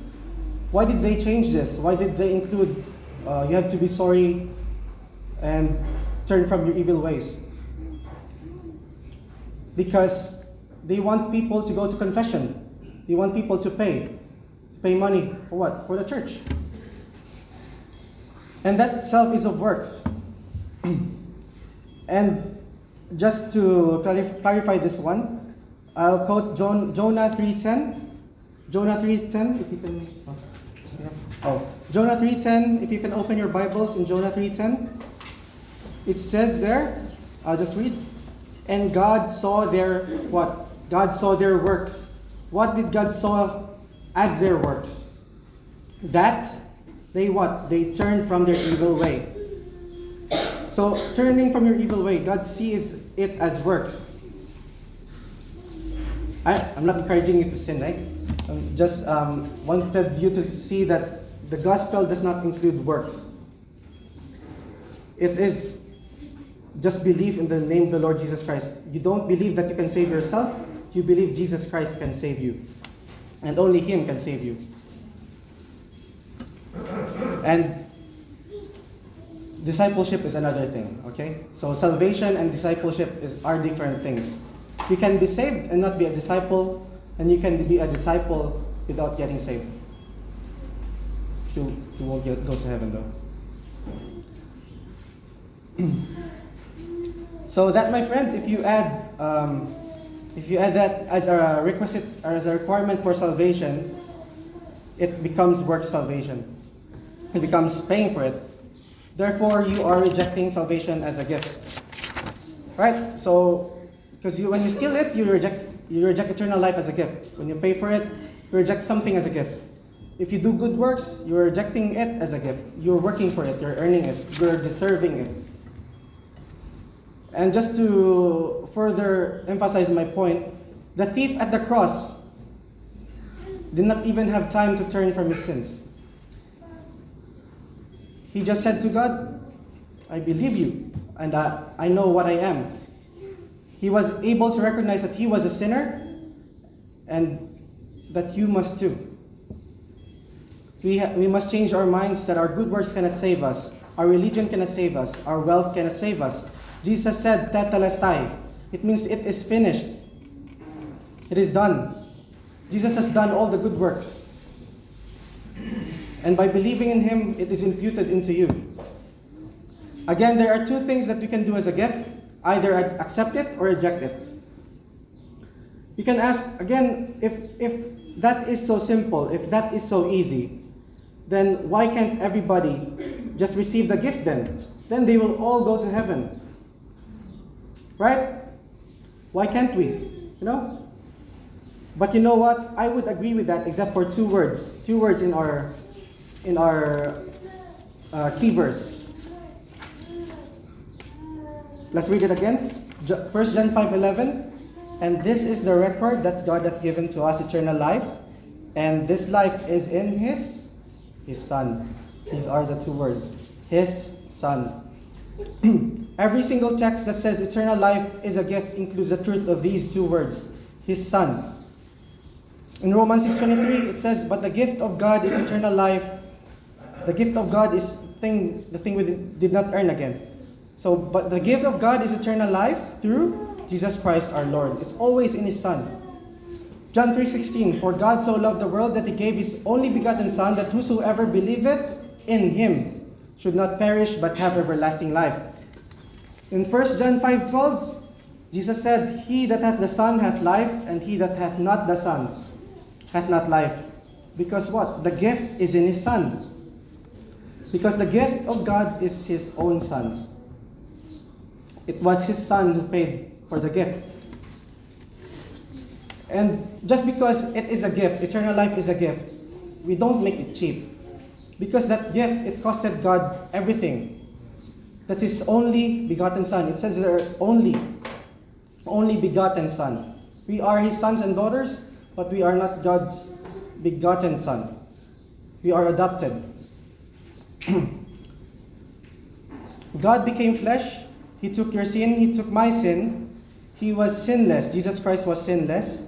Why 0.73 0.85
did 0.87 1.03
they 1.03 1.23
change 1.23 1.53
this? 1.53 1.79
Why 1.79 1.95
did 1.95 2.17
they 2.17 2.35
include 2.35 2.83
uh, 3.29 3.47
you 3.49 3.55
have 3.55 3.71
to 3.71 3.77
be 3.77 3.87
sorry 3.87 4.51
and 5.43 5.79
turn 6.27 6.49
from 6.49 6.67
your 6.67 6.77
evil 6.77 7.01
ways? 7.01 7.39
Because 9.77 10.43
they 10.85 11.01
want 11.01 11.31
people 11.31 11.63
to 11.63 11.73
go 11.73 11.91
to 11.91 11.97
confession. 11.97 12.59
They 13.07 13.15
want 13.15 13.35
people 13.35 13.59
to 13.59 13.71
pay 13.71 14.09
To 14.09 14.79
pay 14.83 14.95
money 14.95 15.35
for 15.49 15.59
what? 15.59 15.87
For 15.87 15.97
the 15.97 16.05
church. 16.05 16.39
And 18.65 18.79
that 18.79 18.99
itself 18.99 19.35
is 19.35 19.45
of 19.45 19.61
works. 19.61 20.03
and 22.09 22.59
just 23.17 23.53
to 23.53 24.03
clarif- 24.05 24.41
clarify 24.41 24.79
this 24.79 24.99
one, 24.99 25.55
I'll 25.97 26.25
quote 26.25 26.57
John, 26.57 26.95
Jonah 26.95 27.35
3.10. 27.37 28.01
Jonah 28.71 28.97
3.10, 28.97 29.61
if 29.61 29.73
you 29.73 29.79
can... 29.79 30.25
Oh, 30.27 30.37
oh, 31.45 31.73
Jonah 31.91 32.17
3.10, 32.17 32.83
if 32.83 32.91
you 32.91 33.01
can 33.01 33.13
open 33.13 33.37
your 33.37 33.49
Bibles 33.49 33.97
in 33.97 34.07
Jonah 34.07 34.31
3.10. 34.31 35.12
It 36.07 36.17
says 36.17 36.61
there, 36.61 37.01
I'll 37.45 37.57
just 37.57 37.77
read. 37.77 37.97
And 38.69 38.93
God 38.93 39.27
saw 39.27 39.67
their, 39.67 40.05
what? 40.31 40.67
God 40.91 41.15
saw 41.15 41.35
their 41.37 41.59
works. 41.59 42.11
What 42.51 42.77
did 42.77 42.93
God 42.93 43.11
saw 43.11 43.73
as 44.15 44.41
their 44.41 44.57
works. 44.57 45.07
That 46.03 46.55
they 47.13 47.29
what? 47.29 47.71
They 47.71 47.93
turn 47.93 48.27
from 48.27 48.45
their 48.45 48.57
evil 48.57 48.97
way. 48.97 49.27
So 50.71 51.13
turning 51.15 51.53
from 51.53 51.67
your 51.67 51.77
evil 51.77 52.03
way, 52.03 52.19
God 52.19 52.43
sees 52.43 53.05
it 53.17 53.33
as 53.41 53.61
works. 53.61 54.11
I, 56.45 56.59
I'm 56.77 56.87
not 56.87 56.97
encouraging 56.97 57.39
you 57.39 57.45
to 57.45 57.59
sin, 57.59 57.81
right? 57.81 57.99
Um, 58.49 58.75
just 58.75 59.07
um, 59.07 59.65
wanted 59.67 60.19
you 60.19 60.31
to 60.31 60.51
see 60.51 60.85
that 60.85 61.21
the 61.51 61.57
gospel 61.57 62.05
does 62.05 62.25
not 62.25 62.45
include 62.45 62.85
works. 62.85 63.27
it 65.19 65.39
is 65.39 65.79
just 66.81 67.05
believe 67.05 67.39
in 67.39 67.49
the 67.49 67.61
name 67.61 67.85
of 67.85 67.91
the 67.91 67.99
Lord 67.99 68.19
Jesus 68.19 68.43
Christ. 68.43 68.77
You 68.91 69.01
don't 69.01 69.29
believe 69.29 69.57
that 69.57 69.69
you 69.69 69.77
can 69.77 69.89
save 69.89 70.09
yourself, 70.09 70.59
you 70.93 71.03
believe 71.03 71.37
Jesus 71.37 71.69
Christ 71.69 71.99
can 71.99 72.15
save 72.15 72.39
you. 72.39 72.65
And 73.43 73.59
only 73.59 73.81
Him 73.81 74.07
can 74.07 74.19
save 74.19 74.43
you. 74.43 74.57
And 77.45 77.85
discipleship 79.65 80.25
is 80.25 80.35
another 80.35 80.67
thing, 80.67 81.03
okay? 81.07 81.45
So 81.53 81.75
salvation 81.75 82.37
and 82.37 82.51
discipleship 82.51 83.23
is, 83.23 83.43
are 83.45 83.61
different 83.61 84.03
things. 84.03 84.39
You 84.91 84.97
can 84.97 85.19
be 85.19 85.27
saved 85.27 85.71
and 85.71 85.81
not 85.81 85.99
be 85.99 86.07
a 86.07 86.13
disciple, 86.13 86.87
and 87.19 87.31
you 87.31 87.39
can 87.39 87.63
be 87.69 87.79
a 87.79 87.87
disciple 87.87 88.65
without 88.87 89.17
getting 89.17 89.39
saved. 89.39 89.67
You, 91.55 91.77
you 91.99 92.07
won't 92.07 92.25
get, 92.25 92.47
go 92.47 92.55
to 92.55 92.67
heaven 92.67 92.91
though. 92.91 93.05
so 97.53 97.71
that, 97.71 97.93
my 97.93 98.03
friend, 98.03 98.35
if 98.35 98.49
you 98.49 98.65
add, 98.65 99.13
um, 99.21 99.77
if 100.37 100.49
you 100.49 100.57
add 100.57 100.73
that 100.73 101.05
as 101.09 101.29
a 101.29 101.61
requisite 101.63 102.03
or 102.25 102.31
as 102.31 102.47
a 102.47 102.57
requirement 102.57 103.03
for 103.03 103.13
salvation, 103.13 103.95
it 104.97 105.23
becomes 105.23 105.61
work 105.61 105.85
salvation. 105.85 106.49
It 107.35 107.41
becomes 107.41 107.83
paying 107.83 108.15
for 108.15 108.25
it. 108.25 108.41
Therefore, 109.19 109.67
you 109.69 109.83
are 109.83 110.01
rejecting 110.01 110.49
salvation 110.49 111.05
as 111.05 111.19
a 111.19 111.25
gift. 111.27 111.83
Right? 112.79 113.15
So, 113.15 113.77
because 114.17 114.41
you, 114.41 114.49
when 114.49 114.65
you 114.65 114.71
steal 114.71 114.97
it, 114.97 115.15
you 115.15 115.27
reject 115.27 115.69
you 115.91 116.07
reject 116.07 116.31
eternal 116.31 116.59
life 116.59 116.77
as 116.77 116.89
a 116.89 116.93
gift. 116.93 117.37
When 117.37 117.51
you 117.51 117.57
pay 117.57 117.75
for 117.75 117.93
it, 117.93 118.03
you 118.51 118.57
reject 118.57 118.83
something 118.83 119.15
as 119.15 119.27
a 119.27 119.31
gift. 119.31 119.53
If 120.19 120.33
you 120.33 120.39
do 120.39 120.55
good 120.55 120.73
works, 120.73 121.23
you're 121.27 121.45
rejecting 121.45 121.97
it 121.97 122.17
as 122.23 122.33
a 122.33 122.39
gift. 122.39 122.65
You're 122.79 122.97
working 122.97 123.31
for 123.31 123.45
it, 123.45 123.61
you're 123.61 123.77
earning 123.77 124.05
it, 124.05 124.41
you're 124.41 124.57
deserving 124.57 125.19
it. 125.19 125.52
And 127.35 127.53
just 127.53 127.77
to 127.77 128.69
further 128.75 129.45
emphasize 129.49 129.89
my 129.89 130.05
point, 130.05 130.53
the 130.97 131.07
thief 131.07 131.41
at 131.41 131.51
the 131.51 131.61
cross 131.61 132.21
did 133.75 133.87
not 133.87 134.05
even 134.05 134.29
have 134.29 134.53
time 134.53 134.77
to 134.77 134.89
turn 134.91 135.15
from 135.15 135.31
his 135.31 135.43
sins. 135.43 135.81
He 138.33 138.43
just 138.43 138.63
said 138.63 138.81
to 138.83 138.89
God, 138.89 139.41
I 140.11 140.21
believe 140.21 140.57
you, 140.57 140.91
and 141.17 141.35
I, 141.35 141.65
I 141.79 141.89
know 141.89 142.09
what 142.09 142.27
I 142.27 142.33
am. 142.33 142.79
He 143.81 143.89
was 143.91 144.13
able 144.23 144.51
to 144.53 144.61
recognize 144.61 145.03
that 145.03 145.15
he 145.15 145.27
was 145.27 145.45
a 145.45 145.51
sinner 145.51 146.07
and 147.09 147.49
that 148.13 148.35
you 148.37 148.47
must 148.47 148.79
too. 148.79 148.97
We, 150.83 150.99
ha- 150.99 151.13
we 151.15 151.27
must 151.29 151.51
change 151.51 151.73
our 151.73 151.87
minds 151.87 152.27
that 152.27 152.37
our 152.37 152.49
good 152.49 152.71
works 152.71 152.93
cannot 152.93 153.15
save 153.15 153.43
us, 153.43 153.75
our 153.97 154.07
religion 154.07 154.49
cannot 154.49 154.69
save 154.69 154.97
us, 154.97 155.25
our 155.27 155.41
wealth 155.41 155.75
cannot 155.75 155.97
save 155.97 156.21
us. 156.21 156.51
Jesus 156.85 157.19
said, 157.19 157.53
Tetelestai. 157.53 158.39
It 158.73 158.85
means 158.85 159.07
it 159.07 159.27
is 159.27 159.43
finished. 159.43 159.87
It 161.31 161.39
is 161.39 161.53
done. 161.53 161.95
Jesus 162.71 162.97
has 162.97 163.09
done 163.11 163.31
all 163.31 163.47
the 163.47 163.59
good 163.59 163.79
works. 163.79 164.23
And 166.25 166.37
by 166.37 166.49
believing 166.49 166.91
in 166.91 167.01
Him, 167.01 167.35
it 167.39 167.53
is 167.53 167.63
imputed 167.63 168.11
into 168.11 168.33
you. 168.33 168.49
Again, 170.09 170.37
there 170.37 170.53
are 170.53 170.67
two 170.67 170.81
things 170.81 171.07
that 171.07 171.23
you 171.23 171.29
can 171.29 171.45
do 171.45 171.55
as 171.55 171.67
a 171.67 171.73
gift 171.73 172.09
either 172.45 172.75
accept 172.75 173.37
it 173.37 173.57
or 173.59 173.67
reject 173.67 174.03
it. 174.03 174.19
You 175.97 176.05
can 176.05 176.19
ask 176.19 176.43
again 176.59 177.19
if, 177.21 177.33
if 177.61 178.19
that 178.21 178.49
is 178.49 178.65
so 178.65 178.79
simple, 178.79 179.29
if 179.29 179.49
that 179.51 179.73
is 179.73 179.87
so 179.87 180.11
easy, 180.11 180.59
then 181.29 181.69
why 181.69 181.87
can't 181.87 182.21
everybody 182.21 182.83
just 183.37 183.57
receive 183.57 183.89
the 183.89 183.97
gift 183.97 184.25
then? 184.25 184.59
Then 184.89 185.07
they 185.07 185.19
will 185.19 185.37
all 185.37 185.65
go 185.65 185.79
to 185.79 185.89
heaven. 185.89 186.42
Right? 188.03 188.35
Why 189.31 189.47
can't 189.47 189.79
we? 189.79 189.87
You 190.43 190.43
know? 190.43 190.91
But 191.95 192.13
you 192.13 192.19
know 192.19 192.35
what? 192.35 192.75
I 192.77 192.89
would 192.89 193.07
agree 193.07 193.33
with 193.33 193.47
that 193.47 193.65
except 193.69 193.95
for 193.95 194.03
two 194.03 194.27
words. 194.27 194.75
Two 194.83 194.99
words 194.99 195.23
in 195.23 195.31
our 195.33 195.71
in 196.43 196.59
our 196.59 197.23
uh, 198.13 198.35
key 198.43 198.51
verse. 198.51 198.99
Let's 201.95 202.09
read 202.09 202.27
it 202.27 202.35
again. 202.35 202.75
1 203.07 203.31
John 203.55 203.71
5:11. 203.71 204.51
And 204.99 205.23
this 205.23 205.47
is 205.47 205.63
the 205.63 205.79
record 205.79 206.27
that 206.27 206.43
God 206.43 206.67
hath 206.67 206.83
given 206.83 207.07
to 207.15 207.23
us 207.23 207.39
eternal 207.39 207.79
life, 207.79 208.03
and 208.75 209.07
this 209.07 209.31
life 209.31 209.63
is 209.71 209.87
in 209.87 210.19
his 210.19 210.75
his 211.23 211.39
son. 211.39 211.87
These 212.27 212.51
are 212.51 212.67
the 212.67 212.75
two 212.83 212.91
words. 212.91 213.31
His 213.71 214.19
son. 214.27 214.91
Every 216.23 216.45
single 216.45 216.79
text 216.79 217.07
that 217.07 217.19
says 217.19 217.41
eternal 217.41 217.77
life 217.77 218.07
is 218.23 218.37
a 218.37 218.45
gift 218.45 218.77
includes 218.79 219.11
the 219.11 219.19
truth 219.19 219.49
of 219.49 219.61
these 219.61 219.93
two 219.93 220.05
words. 220.05 220.47
His 220.87 221.03
son. 221.03 221.51
In 222.81 222.95
Romans 222.95 223.27
6:23 223.27 223.91
it 223.91 223.99
says, 223.99 224.23
"But 224.23 224.41
the 224.41 224.49
gift 224.49 224.81
of 224.81 224.99
God 224.99 225.25
is 225.27 225.35
eternal 225.35 225.75
life." 225.75 226.07
The 227.07 227.13
gift 227.13 227.37
of 227.37 227.51
God 227.51 227.75
is 227.75 228.07
thing 228.21 228.63
the 228.71 228.79
thing 228.79 228.95
we 228.95 229.03
did 229.43 229.53
not 229.53 229.75
earn 229.75 229.91
again. 229.91 230.23
So, 230.77 230.95
but 230.95 231.29
the 231.29 231.41
gift 231.41 231.67
of 231.67 231.83
God 231.83 232.07
is 232.07 232.15
eternal 232.15 232.49
life 232.49 232.79
through 233.03 233.35
Jesus 233.67 233.99
Christ 233.99 234.31
our 234.31 234.47
Lord. 234.47 234.79
It's 234.79 234.95
always 235.03 235.35
in 235.35 235.43
His 235.43 235.59
Son. 235.59 235.91
John 236.93 237.19
3:16 237.19 237.81
For 237.83 237.91
God 237.91 238.23
so 238.23 238.39
loved 238.39 238.61
the 238.61 238.71
world 238.71 238.95
that 238.95 239.11
he 239.11 239.15
gave 239.19 239.35
his 239.35 239.59
only 239.67 239.91
begotten 239.91 240.31
son 240.31 240.55
that 240.55 240.71
whosoever 240.71 241.27
believeth 241.27 241.99
in 242.29 242.51
him 242.55 243.11
should 243.39 243.59
not 243.59 243.81
perish 243.83 244.15
but 244.23 244.39
have 244.39 244.55
everlasting 244.55 245.11
life. 245.11 245.52
In 246.53 246.69
1 246.69 246.99
John 247.01 247.19
5:12 247.19 248.03
Jesus 248.53 248.83
said, 248.83 249.25
He 249.25 249.47
that 249.47 249.65
hath 249.65 249.81
the 249.81 249.89
Son 249.89 250.21
hath 250.21 250.43
life, 250.43 250.71
and 250.87 251.01
he 251.01 251.17
that 251.17 251.37
hath 251.39 251.59
not 251.59 251.87
the 251.87 251.97
Son 251.97 252.29
hath 253.11 253.31
not 253.31 253.49
life. 253.49 253.73
Because 254.37 254.69
what? 254.69 255.03
The 255.03 255.11
gift 255.11 255.59
is 255.59 255.75
in 255.75 255.87
his 255.87 256.05
Son. 256.05 256.53
Because 257.73 257.97
the 257.97 258.05
gift 258.05 258.47
of 258.47 258.67
God 258.67 259.03
is 259.03 259.25
his 259.25 259.55
own 259.57 259.81
Son. 259.81 260.29
It 261.87 262.03
was 262.03 262.25
his 262.27 262.37
Son 262.37 262.75
who 262.75 262.83
paid 262.89 263.33
for 263.49 263.59
the 263.59 263.71
gift. 263.71 264.05
And 266.29 266.69
just 266.85 267.07
because 267.07 267.57
it 267.57 267.73
is 267.73 267.85
a 267.85 267.91
gift, 267.91 268.23
eternal 268.23 268.55
life 268.55 268.77
is 268.77 268.89
a 268.89 268.95
gift, 268.95 269.25
we 269.85 269.97
don't 269.97 270.23
make 270.23 270.37
it 270.37 270.55
cheap. 270.55 270.93
Because 271.59 271.89
that 271.89 272.13
gift, 272.13 272.47
it 272.47 272.63
costed 272.63 273.03
God 273.03 273.49
everything. 273.53 274.22
That's 275.07 275.23
His 275.23 275.43
only 275.49 276.07
begotten 276.07 276.45
Son. 276.45 276.69
It 276.69 276.79
says 276.79 277.01
there, 277.01 277.35
only, 277.41 277.77
only 278.87 279.17
begotten 279.17 279.69
Son. 279.69 280.15
We 280.47 280.61
are 280.61 280.79
His 280.79 280.99
sons 280.99 281.21
and 281.21 281.35
daughters, 281.35 281.85
but 282.17 282.31
we 282.31 282.43
are 282.43 282.55
not 282.55 282.83
God's 282.83 283.33
begotten 283.83 284.39
Son. 284.39 284.79
We 285.63 285.73
are 285.73 285.89
adopted. 285.89 286.43
God 290.01 290.25
became 290.25 290.57
flesh. 290.57 291.05
He 291.41 291.51
took 291.51 291.75
your 291.75 291.85
sin, 291.85 292.19
He 292.19 292.33
took 292.33 292.49
my 292.49 292.71
sin. 292.71 293.29
He 293.79 293.93
was 293.93 294.17
sinless. 294.17 294.71
Jesus 294.71 295.01
Christ 295.01 295.27
was 295.27 295.43
sinless. 295.45 296.07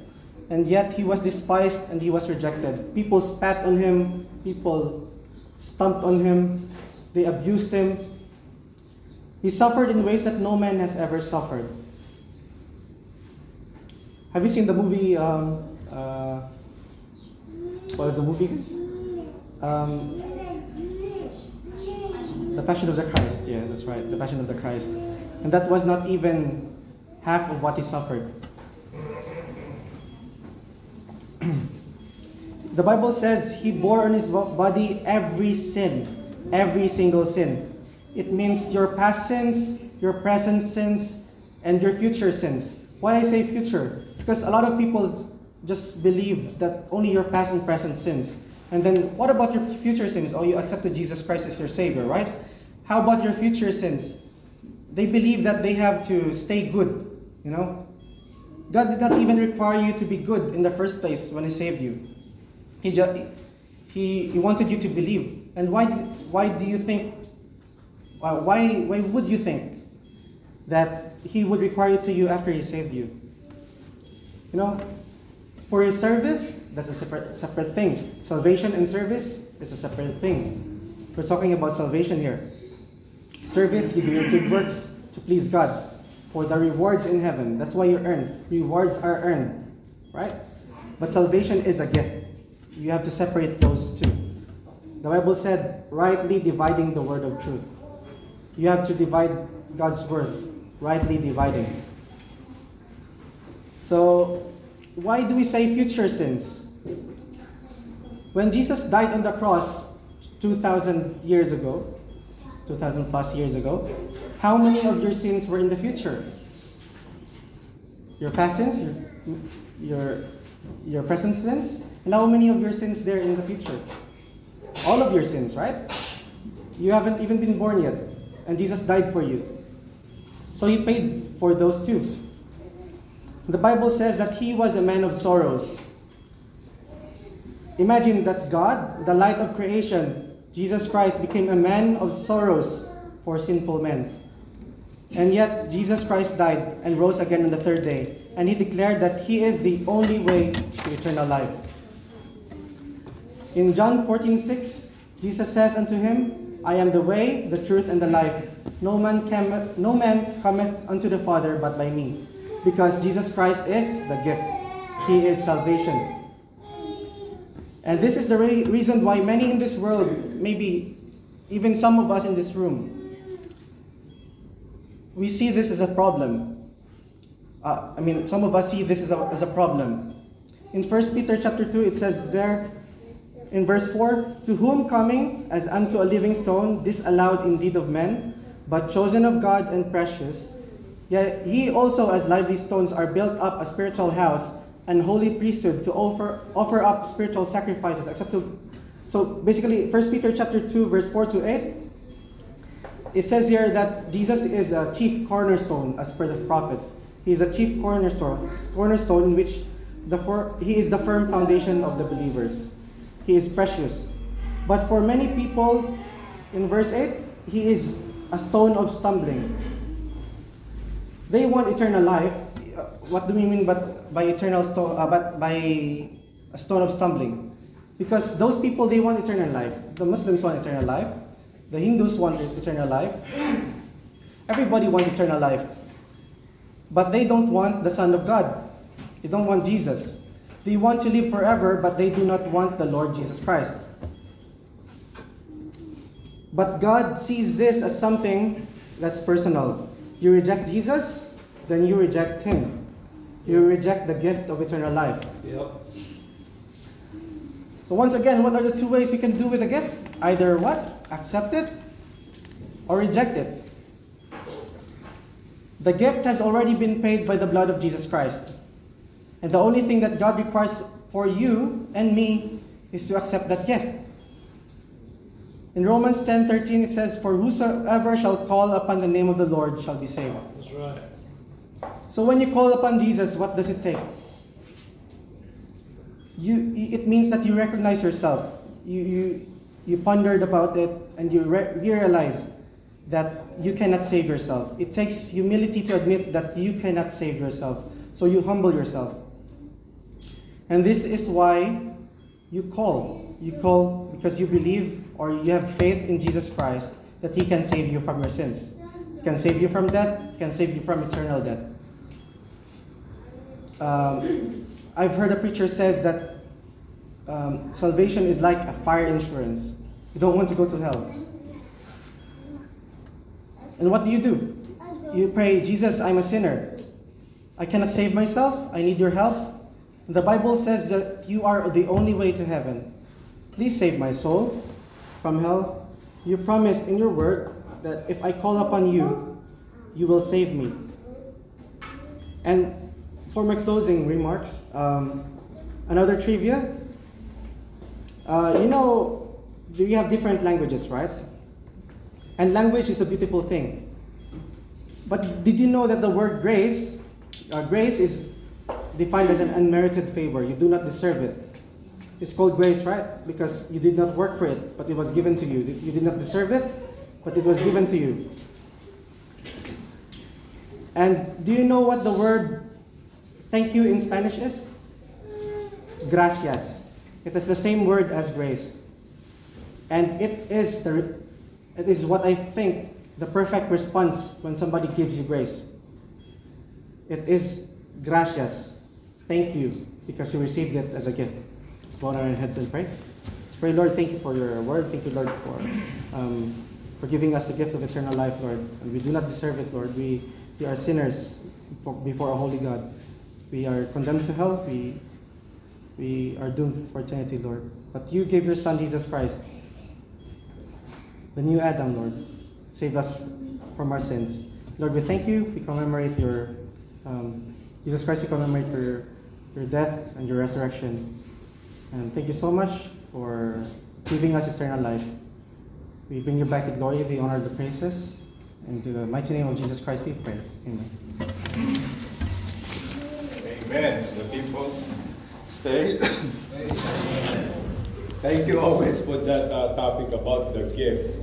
And 0.50 0.66
yet 0.66 0.92
He 0.92 1.04
was 1.04 1.20
despised 1.20 1.90
and 1.90 2.00
He 2.00 2.10
was 2.10 2.28
rejected. 2.28 2.94
People 2.94 3.20
spat 3.20 3.64
on 3.64 3.76
Him, 3.76 4.26
people 4.44 5.10
stomped 5.58 6.04
on 6.04 6.20
Him, 6.20 6.68
they 7.14 7.24
abused 7.24 7.72
Him. 7.72 8.13
He 9.44 9.50
suffered 9.50 9.90
in 9.90 10.06
ways 10.06 10.24
that 10.24 10.40
no 10.40 10.56
man 10.56 10.80
has 10.80 10.96
ever 10.96 11.20
suffered. 11.20 11.68
Have 14.32 14.42
you 14.42 14.48
seen 14.48 14.64
the 14.64 14.72
movie? 14.72 15.18
Um, 15.18 15.62
uh, 15.92 16.40
what 17.96 18.08
is 18.08 18.16
the 18.16 18.22
movie? 18.22 18.48
Um, 19.60 20.22
the 22.56 22.62
Passion 22.62 22.88
of 22.88 22.96
the 22.96 23.02
Christ. 23.02 23.42
Yeah, 23.44 23.60
that's 23.66 23.84
right. 23.84 24.10
The 24.10 24.16
Passion 24.16 24.40
of 24.40 24.48
the 24.48 24.54
Christ. 24.54 24.88
And 24.88 25.52
that 25.52 25.68
was 25.68 25.84
not 25.84 26.08
even 26.08 26.74
half 27.20 27.50
of 27.50 27.62
what 27.62 27.76
he 27.76 27.82
suffered. 27.82 28.32
the 32.72 32.82
Bible 32.82 33.12
says 33.12 33.60
he 33.60 33.72
bore 33.72 34.04
on 34.04 34.14
his 34.14 34.30
body 34.30 35.02
every 35.04 35.52
sin, 35.52 36.32
every 36.50 36.88
single 36.88 37.26
sin. 37.26 37.73
It 38.14 38.32
means 38.32 38.72
your 38.72 38.88
past 38.88 39.26
sins, 39.26 39.80
your 40.00 40.12
present 40.12 40.62
sins, 40.62 41.22
and 41.64 41.82
your 41.82 41.92
future 41.92 42.30
sins. 42.30 42.76
Why 43.00 43.16
I 43.16 43.22
say 43.22 43.42
future? 43.42 44.04
Because 44.18 44.42
a 44.42 44.50
lot 44.50 44.64
of 44.64 44.78
people 44.78 45.30
just 45.64 46.02
believe 46.02 46.58
that 46.58 46.84
only 46.90 47.10
your 47.10 47.24
past 47.24 47.52
and 47.52 47.64
present 47.64 47.96
sins. 47.96 48.42
And 48.70 48.82
then 48.84 49.16
what 49.16 49.30
about 49.30 49.52
your 49.52 49.64
future 49.76 50.08
sins? 50.08 50.32
Oh, 50.34 50.42
you 50.42 50.56
accepted 50.58 50.94
Jesus 50.94 51.22
Christ 51.22 51.46
as 51.46 51.58
your 51.58 51.68
Savior, 51.68 52.04
right? 52.04 52.28
How 52.84 53.00
about 53.00 53.24
your 53.24 53.32
future 53.32 53.72
sins? 53.72 54.16
They 54.92 55.06
believe 55.06 55.42
that 55.44 55.62
they 55.62 55.72
have 55.74 56.06
to 56.08 56.32
stay 56.32 56.68
good, 56.68 57.20
you 57.44 57.50
know? 57.50 57.86
God 58.70 58.90
did 58.90 59.00
not 59.00 59.12
even 59.12 59.38
require 59.38 59.80
you 59.80 59.92
to 59.94 60.04
be 60.04 60.16
good 60.16 60.54
in 60.54 60.62
the 60.62 60.70
first 60.70 61.00
place 61.00 61.30
when 61.30 61.44
He 61.44 61.50
saved 61.50 61.80
you. 61.80 62.08
He, 62.80 62.92
just, 62.92 63.18
he, 63.88 64.28
he 64.28 64.38
wanted 64.38 64.68
you 64.68 64.76
to 64.78 64.88
believe. 64.88 65.48
And 65.56 65.70
why, 65.70 65.86
why 66.30 66.48
do 66.48 66.64
you 66.64 66.78
think 66.78 67.14
why, 68.32 68.80
why 68.80 69.00
would 69.00 69.28
you 69.28 69.38
think 69.38 69.82
that 70.68 71.12
He 71.28 71.44
would 71.44 71.60
require 71.60 71.94
it 71.94 72.02
to 72.02 72.12
you 72.12 72.28
after 72.28 72.50
He 72.50 72.62
saved 72.62 72.92
you? 72.92 73.20
You 74.52 74.58
know, 74.58 74.80
for 75.68 75.82
His 75.82 75.98
service, 75.98 76.58
that's 76.72 76.88
a 76.88 76.94
separate, 76.94 77.34
separate 77.34 77.74
thing. 77.74 78.18
Salvation 78.22 78.72
and 78.72 78.88
service 78.88 79.40
is 79.60 79.72
a 79.72 79.76
separate 79.76 80.18
thing. 80.20 81.12
We're 81.16 81.22
talking 81.22 81.52
about 81.52 81.72
salvation 81.74 82.20
here. 82.20 82.50
Service, 83.44 83.94
you 83.94 84.02
do 84.02 84.12
your 84.12 84.30
good 84.30 84.50
works 84.50 84.88
to 85.12 85.20
please 85.20 85.48
God 85.48 85.90
for 86.32 86.44
the 86.44 86.58
rewards 86.58 87.06
in 87.06 87.20
heaven. 87.20 87.58
That's 87.58 87.74
why 87.74 87.84
you 87.84 87.98
earn. 87.98 88.44
Rewards 88.50 88.98
are 88.98 89.20
earned, 89.20 89.70
right? 90.12 90.34
But 90.98 91.10
salvation 91.10 91.62
is 91.64 91.78
a 91.78 91.86
gift. 91.86 92.26
You 92.72 92.90
have 92.90 93.04
to 93.04 93.10
separate 93.10 93.60
those 93.60 94.00
two. 94.00 94.10
The 95.02 95.10
Bible 95.10 95.34
said, 95.34 95.84
rightly 95.90 96.40
dividing 96.40 96.94
the 96.94 97.02
word 97.02 97.22
of 97.22 97.40
truth. 97.42 97.68
You 98.56 98.68
have 98.68 98.86
to 98.86 98.94
divide 98.94 99.36
God's 99.76 100.04
word, 100.04 100.48
rightly 100.80 101.18
dividing. 101.18 101.82
So, 103.80 104.50
why 104.94 105.22
do 105.24 105.34
we 105.34 105.44
say 105.44 105.74
future 105.74 106.08
sins? 106.08 106.66
When 108.32 108.50
Jesus 108.50 108.84
died 108.84 109.12
on 109.12 109.22
the 109.22 109.32
cross 109.32 109.92
2,000 110.40 111.22
years 111.22 111.52
ago, 111.52 111.94
2,000 112.66 113.10
plus 113.10 113.34
years 113.34 113.54
ago, 113.54 113.88
how 114.38 114.56
many 114.56 114.86
of 114.86 115.02
your 115.02 115.12
sins 115.12 115.48
were 115.48 115.58
in 115.58 115.68
the 115.68 115.76
future? 115.76 116.24
Your 118.18 118.30
past 118.30 118.56
sins, 118.56 118.80
your, 119.26 119.36
your, 119.80 120.24
your 120.84 121.02
present 121.02 121.34
sins, 121.34 121.82
and 122.04 122.14
how 122.14 122.26
many 122.26 122.48
of 122.48 122.60
your 122.60 122.72
sins 122.72 123.04
there 123.04 123.18
in 123.18 123.36
the 123.36 123.42
future? 123.42 123.78
All 124.86 125.02
of 125.02 125.12
your 125.12 125.24
sins, 125.24 125.56
right? 125.56 125.90
You 126.78 126.92
haven't 126.92 127.20
even 127.20 127.38
been 127.38 127.58
born 127.58 127.82
yet, 127.82 127.94
and 128.46 128.58
Jesus 128.58 128.80
died 128.80 129.12
for 129.12 129.22
you. 129.22 129.46
So 130.52 130.66
he 130.66 130.78
paid 130.84 131.34
for 131.40 131.54
those 131.54 131.84
too. 131.84 132.04
The 133.48 133.58
Bible 133.58 133.90
says 133.90 134.16
that 134.18 134.36
he 134.36 134.54
was 134.54 134.76
a 134.76 134.82
man 134.82 135.04
of 135.04 135.12
sorrows. 135.14 135.80
Imagine 137.78 138.24
that 138.24 138.50
God, 138.50 139.04
the 139.04 139.12
light 139.12 139.36
of 139.36 139.54
creation, 139.54 140.38
Jesus 140.52 140.88
Christ, 140.88 141.20
became 141.20 141.48
a 141.48 141.56
man 141.56 141.96
of 141.96 142.14
sorrows 142.14 142.88
for 143.24 143.38
sinful 143.38 143.82
men. 143.82 144.20
And 145.16 145.34
yet, 145.34 145.70
Jesus 145.70 146.02
Christ 146.02 146.38
died 146.38 146.78
and 146.82 146.98
rose 146.98 147.20
again 147.20 147.44
on 147.44 147.50
the 147.50 147.56
third 147.56 147.82
day. 147.82 148.16
And 148.36 148.48
he 148.48 148.54
declared 148.54 149.00
that 149.02 149.20
he 149.20 149.44
is 149.44 149.62
the 149.62 149.84
only 149.86 150.18
way 150.18 150.50
to 150.50 150.92
eternal 150.92 151.26
life. 151.26 151.50
In 153.54 153.74
John 153.74 154.06
14 154.06 154.38
6, 154.38 154.90
Jesus 155.20 155.52
said 155.52 155.76
unto 155.76 155.94
him, 155.94 156.43
I 156.64 156.74
am 156.74 156.90
the 156.90 157.00
way, 157.00 157.48
the 157.48 157.64
truth, 157.66 157.88
and 157.88 158.00
the 158.00 158.06
life. 158.06 158.48
No 158.80 158.98
man, 158.98 159.28
cometh, 159.28 159.76
no 159.76 159.92
man 159.92 160.40
cometh 160.42 160.88
unto 160.88 161.08
the 161.08 161.18
Father 161.18 161.58
but 161.58 161.76
by 161.76 161.90
me. 161.90 162.26
Because 162.64 163.02
Jesus 163.02 163.32
Christ 163.32 163.66
is 163.68 163.94
the 164.08 164.16
gift, 164.24 164.42
he 165.06 165.26
is 165.26 165.42
salvation. 165.44 166.24
And 167.84 168.00
this 168.00 168.16
is 168.16 168.28
the 168.28 168.38
re- 168.38 168.64
reason 168.64 169.04
why 169.04 169.20
many 169.20 169.50
in 169.50 169.58
this 169.58 169.76
world, 169.76 170.08
maybe 170.34 170.96
even 171.50 171.74
some 171.74 171.98
of 171.98 172.10
us 172.10 172.24
in 172.24 172.34
this 172.34 172.54
room, 172.54 172.90
we 175.14 175.28
see 175.28 175.50
this 175.50 175.70
as 175.70 175.82
a 175.82 175.88
problem. 175.88 176.72
Uh, 177.62 177.92
I 177.96 178.00
mean, 178.00 178.26
some 178.26 178.42
of 178.42 178.54
us 178.54 178.70
see 178.70 178.82
this 178.82 179.02
as 179.02 179.10
a, 179.10 179.18
as 179.30 179.42
a 179.42 179.46
problem. 179.46 180.14
In 180.72 180.82
1 180.82 181.14
Peter 181.14 181.36
chapter 181.36 181.70
2, 181.70 181.82
it 181.82 181.96
says 181.96 182.32
there, 182.32 182.70
in 183.54 183.64
verse 183.64 183.86
4, 183.92 184.42
To 184.42 184.56
whom 184.56 184.88
coming 184.88 185.46
as 185.48 185.68
unto 185.68 186.02
a 186.02 186.04
living 186.04 186.34
stone, 186.34 186.82
disallowed 186.82 187.46
indeed 187.46 187.76
of 187.76 187.88
men, 187.88 188.34
but 188.66 188.90
chosen 188.90 189.24
of 189.24 189.40
God 189.40 189.72
and 189.72 189.90
precious, 189.92 190.50
yet 191.08 191.46
ye 191.46 191.70
also 191.70 192.10
as 192.10 192.26
lively 192.26 192.56
stones 192.56 192.92
are 192.92 193.06
built 193.06 193.38
up 193.38 193.62
a 193.62 193.64
spiritual 193.64 194.10
house 194.10 194.50
and 194.88 195.00
holy 195.00 195.36
priesthood 195.36 195.84
to 195.84 195.92
offer 195.92 196.40
offer 196.56 196.82
up 196.82 197.06
spiritual 197.06 197.46
sacrifices 197.46 198.08
acceptable. 198.08 198.58
So 199.06 199.24
basically, 199.24 199.86
1 199.86 200.10
Peter 200.10 200.32
chapter 200.32 200.58
2, 200.58 200.88
verse 200.88 201.12
4 201.12 201.26
to 201.26 201.46
8, 201.46 201.74
it 203.14 203.22
says 203.22 203.48
here 203.48 203.70
that 203.70 204.10
Jesus 204.10 204.44
is 204.44 204.72
a 204.72 204.92
chief 204.92 205.28
cornerstone 205.28 205.94
as 206.00 206.12
per 206.12 206.26
the 206.26 206.44
prophets. 206.46 206.94
He 207.24 207.30
is 207.30 207.40
a 207.40 207.52
chief 207.52 207.80
cornerstone, 207.80 208.50
cornerstone 208.74 209.22
in 209.22 209.36
which 209.36 209.60
the 210.08 210.18
for, 210.18 210.58
he 210.60 210.76
is 210.76 210.90
the 210.90 210.98
firm 210.98 211.30
foundation 211.30 211.84
of 211.84 211.98
the 211.98 212.04
believers. 212.04 212.66
He 213.26 213.36
is 213.36 213.48
precious. 213.48 214.08
But 214.66 214.88
for 214.88 215.00
many 215.00 215.28
people, 215.28 215.98
in 216.52 216.68
verse 216.68 216.92
8, 216.92 217.20
he 217.50 217.72
is 217.72 218.00
a 218.32 218.38
stone 218.38 218.76
of 218.76 218.90
stumbling. 218.90 219.56
They 221.30 221.46
want 221.46 221.68
eternal 221.68 222.02
life. 222.02 222.32
Uh, 222.76 222.90
What 223.12 223.28
do 223.28 223.34
we 223.34 223.44
mean 223.44 223.64
but 223.64 224.12
by 224.12 224.24
eternal 224.24 224.64
stone, 224.64 224.96
uh, 224.96 225.06
but 225.06 225.38
by 225.38 225.52
a 226.52 226.58
stone 226.58 226.80
of 226.80 226.90
stumbling? 226.90 227.52
Because 227.98 228.38
those 228.38 228.58
people, 228.58 228.88
they 228.88 229.00
want 229.00 229.22
eternal 229.22 229.50
life. 229.52 229.72
The 229.94 230.04
Muslims 230.04 230.42
want 230.42 230.58
eternal 230.58 230.84
life. 230.84 231.08
The 231.70 231.78
Hindus 231.78 232.16
want 232.16 232.40
eternal 232.58 232.88
life. 232.88 233.12
Everybody 234.48 234.88
wants 234.88 235.08
eternal 235.08 235.38
life. 235.40 235.62
But 236.90 237.12
they 237.12 237.24
don't 237.24 237.50
want 237.50 237.84
the 237.84 237.90
Son 237.90 238.12
of 238.14 238.26
God. 238.26 238.68
They 239.22 239.28
don't 239.28 239.46
want 239.46 239.64
Jesus. 239.64 240.16
They 240.64 240.76
want 240.76 241.02
to 241.02 241.10
live 241.10 241.30
forever, 241.30 241.76
but 241.76 241.98
they 241.98 242.10
do 242.10 242.24
not 242.24 242.42
want 242.48 242.78
the 242.78 242.86
Lord 242.86 243.14
Jesus 243.14 243.38
Christ. 243.38 243.74
But 246.54 246.80
God 246.80 247.18
sees 247.18 247.56
this 247.56 247.82
as 247.82 247.98
something 247.98 248.66
that's 248.98 249.20
personal. 249.20 249.90
You 250.20 250.32
reject 250.32 250.68
Jesus, 250.68 251.34
then 251.68 251.86
you 251.86 251.96
reject 251.96 252.42
Him. 252.42 252.86
You 253.46 253.60
reject 253.60 254.06
the 254.06 254.14
gift 254.14 254.48
of 254.48 254.62
eternal 254.62 254.92
life. 254.92 255.22
Yep. 255.44 255.70
So 257.82 257.94
once 257.94 258.14
again, 258.14 258.42
what 258.42 258.54
are 258.54 258.62
the 258.62 258.74
two 258.74 258.88
ways 258.88 259.12
we 259.12 259.18
can 259.18 259.36
do 259.36 259.46
with 259.46 259.62
a 259.62 259.66
gift? 259.66 259.92
Either 260.22 260.56
what? 260.56 261.06
Accept 261.10 261.52
it 261.52 261.70
or 262.88 262.98
reject 262.98 263.36
it. 263.36 263.62
The 265.80 265.92
gift 265.92 266.24
has 266.24 266.40
already 266.40 266.74
been 266.74 267.02
paid 267.02 267.26
by 267.26 267.36
the 267.36 267.46
blood 267.46 267.68
of 267.68 267.80
Jesus 267.80 268.06
Christ. 268.06 268.52
And 269.44 269.52
the 269.52 269.60
only 269.60 269.82
thing 269.82 270.00
that 270.00 270.18
God 270.18 270.38
requires 270.38 270.82
for 271.12 271.26
you 271.26 271.86
and 271.92 272.16
me 272.16 272.60
is 272.92 273.06
to 273.08 273.16
accept 273.18 273.46
that 273.50 273.66
gift. 273.66 273.86
In 275.74 275.84
Romans 275.84 276.22
10:13 276.22 276.80
it 276.80 276.90
says, 276.90 277.18
"For 277.20 277.36
whosoever 277.36 278.16
shall 278.16 278.38
call 278.48 278.72
upon 278.72 279.02
the 279.02 279.06
name 279.06 279.28
of 279.28 279.36
the 279.36 279.44
Lord 279.44 279.78
shall 279.82 279.96
be 279.96 280.06
saved." 280.06 280.32
That's 280.56 280.72
right. 280.72 280.96
So 282.08 282.24
when 282.24 282.40
you 282.40 282.54
call 282.56 282.72
upon 282.72 282.98
Jesus, 282.98 283.36
what 283.36 283.54
does 283.54 283.68
it 283.68 283.82
take? 283.82 284.00
You, 286.38 286.72
it 286.74 287.06
means 287.06 287.28
that 287.28 287.44
you 287.44 287.54
recognize 287.54 288.02
yourself. 288.02 288.48
You, 288.86 289.02
you, 289.02 289.46
you 289.84 289.98
pondered 289.98 290.42
about 290.42 290.78
it 290.78 290.88
and 291.18 291.30
you 291.30 291.42
re- 291.42 291.68
realize 291.76 292.48
that 293.10 293.44
you 293.60 293.74
cannot 293.74 294.06
save 294.06 294.24
yourself. 294.24 294.72
It 294.78 294.90
takes 294.90 295.28
humility 295.28 295.82
to 295.82 295.96
admit 295.96 296.32
that 296.32 296.56
you 296.56 296.80
cannot 296.80 297.12
save 297.12 297.38
yourself. 297.38 297.84
So 298.14 298.24
you 298.24 298.40
humble 298.40 298.72
yourself. 298.72 299.20
And 300.68 300.84
this 300.84 301.04
is 301.04 301.28
why 301.28 301.94
you 302.50 302.62
call. 302.62 303.36
You 303.40 303.52
call 303.52 304.12
because 304.14 304.40
you 304.40 304.46
believe 304.46 305.04
or 305.18 305.32
you 305.32 305.52
have 305.52 305.74
faith 305.76 306.08
in 306.08 306.18
Jesus 306.18 306.48
Christ 306.50 306.94
that 307.20 307.34
He 307.34 307.44
can 307.44 307.62
save 307.62 307.92
you 307.92 308.00
from 308.00 308.22
your 308.22 308.30
sins. 308.30 308.74
He 309.16 309.22
can 309.22 309.36
save 309.36 309.60
you 309.60 309.68
from 309.68 309.86
death, 309.86 310.20
He 310.32 310.38
can 310.38 310.52
save 310.52 310.74
you 310.74 310.80
from 310.82 311.02
eternal 311.02 311.40
death. 311.40 311.64
Um, 313.80 314.66
I've 314.96 315.14
heard 315.14 315.32
a 315.32 315.36
preacher 315.36 315.66
says 315.66 316.02
that 316.04 316.36
um, 317.26 317.72
salvation 317.72 318.26
is 318.26 318.40
like 318.40 318.58
a 318.58 318.72
fire 318.84 319.06
insurance. 319.06 319.76
You 320.14 320.20
don't 320.20 320.36
want 320.36 320.48
to 320.50 320.54
go 320.54 320.68
to 320.68 320.76
hell. 320.76 321.14
And 323.78 323.90
what 323.90 324.04
do 324.04 324.10
you 324.10 324.18
do? 324.18 324.56
You 325.12 325.28
pray, 325.28 325.60
Jesus, 325.60 326.00
I'm 326.00 326.18
a 326.18 326.22
sinner. 326.22 326.76
I 327.58 327.66
cannot 327.66 327.90
save 327.90 328.14
myself. 328.14 328.70
I 328.72 328.82
need 328.82 328.98
your 328.98 329.10
help. 329.10 329.53
The 330.08 330.20
Bible 330.20 330.56
says 330.56 330.90
that 330.90 331.24
you 331.28 331.44
are 331.44 331.70
the 331.70 331.86
only 331.88 332.12
way 332.12 332.30
to 332.32 332.44
heaven. 332.44 332.92
Please 333.52 333.76
save 333.76 333.98
my 333.98 334.12
soul 334.12 334.62
from 335.22 335.40
hell. 335.40 335.88
You 336.26 336.36
promised 336.36 336.88
in 336.88 336.98
your 336.98 337.08
word 337.08 337.54
that 337.82 338.04
if 338.08 338.22
I 338.22 338.32
call 338.32 338.58
upon 338.58 338.86
you, 338.86 339.40
you 339.94 340.06
will 340.06 340.20
save 340.20 340.54
me. 340.54 340.72
And 342.44 342.74
for 343.32 343.44
my 343.44 343.54
closing 343.54 344.06
remarks, 344.06 344.60
um, 344.74 345.24
another 345.88 346.20
trivia. 346.20 346.76
Uh, 348.26 348.58
you 348.60 348.68
know, 348.68 349.36
we 349.78 349.92
have 349.92 350.10
different 350.10 350.42
languages, 350.42 350.88
right? 350.88 351.10
And 352.38 352.52
language 352.52 352.90
is 352.90 353.00
a 353.00 353.06
beautiful 353.06 353.42
thing. 353.42 353.94
But 355.06 355.44
did 355.44 355.58
you 355.60 355.66
know 355.66 355.86
that 355.86 356.00
the 356.00 356.10
word 356.10 356.42
grace, 356.42 356.98
uh, 357.52 357.62
grace 357.62 358.00
is 358.00 358.33
defined 358.96 359.30
as 359.30 359.40
an 359.40 359.50
unmerited 359.50 360.08
favor. 360.10 360.42
You 360.42 360.54
do 360.54 360.68
not 360.68 360.84
deserve 360.84 361.22
it. 361.22 361.34
It's 362.20 362.32
called 362.32 362.56
grace, 362.56 362.84
right? 362.84 363.26
Because 363.26 363.70
you 363.70 363.80
did 363.80 363.96
not 363.96 364.14
work 364.14 364.38
for 364.38 364.46
it, 364.46 364.76
but 364.76 364.88
it 364.88 364.96
was 364.96 365.10
given 365.10 365.34
to 365.36 365.46
you. 365.46 365.60
You 365.60 365.92
did 365.92 366.02
not 366.02 366.18
deserve 366.18 366.52
it, 366.52 366.64
but 367.24 367.36
it 367.36 367.44
was 367.44 367.60
given 367.62 367.86
to 367.86 367.96
you. 367.96 368.30
And 370.94 371.44
do 371.44 371.52
you 371.52 371.64
know 371.64 371.80
what 371.80 372.04
the 372.04 372.12
word 372.12 372.70
thank 373.50 373.74
you 373.74 373.84
in 373.84 374.00
Spanish 374.00 374.38
is? 374.38 374.66
Gracias. 376.08 376.82
It 377.24 377.34
is 377.34 377.48
the 377.48 377.56
same 377.56 377.84
word 377.84 378.12
as 378.12 378.30
grace. 378.30 378.76
And 379.90 380.20
it 380.22 380.50
is 380.50 380.82
the 380.82 381.14
it 381.76 381.88
is 381.88 382.06
what 382.06 382.24
I 382.24 382.34
think 382.34 382.94
the 383.18 383.26
perfect 383.26 383.70
response 383.70 384.36
when 384.42 384.54
somebody 384.54 384.88
gives 384.94 385.18
you 385.18 385.24
grace. 385.24 385.66
It 387.08 387.28
is 387.28 387.68
gracias. 388.02 388.73
Thank 389.28 389.54
you 389.54 389.86
because 390.06 390.34
you 390.34 390.40
received 390.40 390.76
it 390.76 390.94
as 390.94 391.06
a 391.06 391.12
gift. 391.12 391.34
Let's 391.84 391.98
bow 391.98 392.14
our 392.14 392.28
heads 392.28 392.58
and 392.58 392.70
pray. 392.70 392.84
Let's 392.84 393.56
pray, 393.56 393.72
Lord, 393.72 393.94
thank 393.94 394.12
you 394.12 394.18
for 394.18 394.34
your 394.34 394.60
word. 394.62 394.90
Thank 394.90 395.04
you, 395.06 395.12
Lord, 395.12 395.30
for 395.44 395.56
um, 396.12 396.52
for 397.00 397.06
giving 397.06 397.34
us 397.34 397.46
the 397.46 397.52
gift 397.54 397.74
of 397.74 397.82
eternal 397.82 398.12
life, 398.14 398.34
Lord. 398.42 398.58
And 398.58 398.92
we 398.92 398.98
do 398.98 399.12
not 399.12 399.28
deserve 399.28 399.58
it, 399.58 399.72
Lord. 399.72 399.96
We 399.96 400.22
we 400.60 400.66
are 400.66 400.76
sinners 400.76 401.38
before- 402.04 402.32
a 402.32 402.36
holy 402.36 402.58
God. 402.58 402.92
We 403.50 403.66
are 403.66 403.86
condemned 403.96 404.24
to 404.24 404.32
hell. 404.32 404.64
We 404.68 405.00
we 405.96 406.36
are 406.40 406.50
doomed 406.50 406.90
for 406.92 407.00
eternity, 407.00 407.38
Lord. 407.38 407.70
But 407.92 408.12
you 408.12 408.24
gave 408.24 408.44
your 408.44 408.56
Son 408.56 408.76
Jesus 408.76 409.06
Christ, 409.06 409.40
the 411.34 411.42
new 411.42 411.60
Adam, 411.60 411.96
Lord, 411.96 412.12
save 412.68 412.96
us 412.96 413.16
from 413.76 413.92
our 413.92 414.00
sins. 414.00 414.44
Lord, 414.78 414.92
we 414.92 415.00
thank 415.00 415.26
you. 415.28 415.44
We 415.54 415.60
commemorate 415.60 416.18
your 416.18 416.50
um, 417.06 417.54
Jesus 417.84 418.04
Christ. 418.04 418.22
We 418.22 418.28
commemorate 418.28 418.66
your 418.68 419.04
your 419.54 419.66
death 419.66 420.16
and 420.16 420.28
your 420.28 420.38
resurrection. 420.38 421.22
And 421.92 422.12
thank 422.14 422.26
you 422.26 422.32
so 422.34 422.50
much 422.50 422.88
for 423.12 423.64
giving 424.04 424.34
us 424.34 424.48
eternal 424.48 424.80
life. 424.80 425.04
We 426.10 426.20
bring 426.20 426.38
you 426.38 426.44
back 426.44 426.66
the 426.66 426.72
glory, 426.72 427.02
the 427.04 427.18
honor, 427.20 427.40
the 427.40 427.54
praises. 427.54 428.20
In 428.66 428.82
the 428.82 429.06
mighty 429.06 429.34
name 429.34 429.46
of 429.46 429.56
Jesus 429.56 429.80
Christ, 429.80 430.06
we 430.06 430.12
pray. 430.14 430.40
Amen. 430.66 430.90
Amen. 433.64 434.06
The 434.16 434.24
people 434.24 434.74
say. 435.50 435.98
Thank 438.24 438.46
you 438.48 438.58
always 438.58 439.00
for 439.02 439.18
that 439.18 439.52
uh, 439.52 439.76
topic 439.76 440.14
about 440.14 440.54
the 440.54 440.64
gift. 440.74 441.14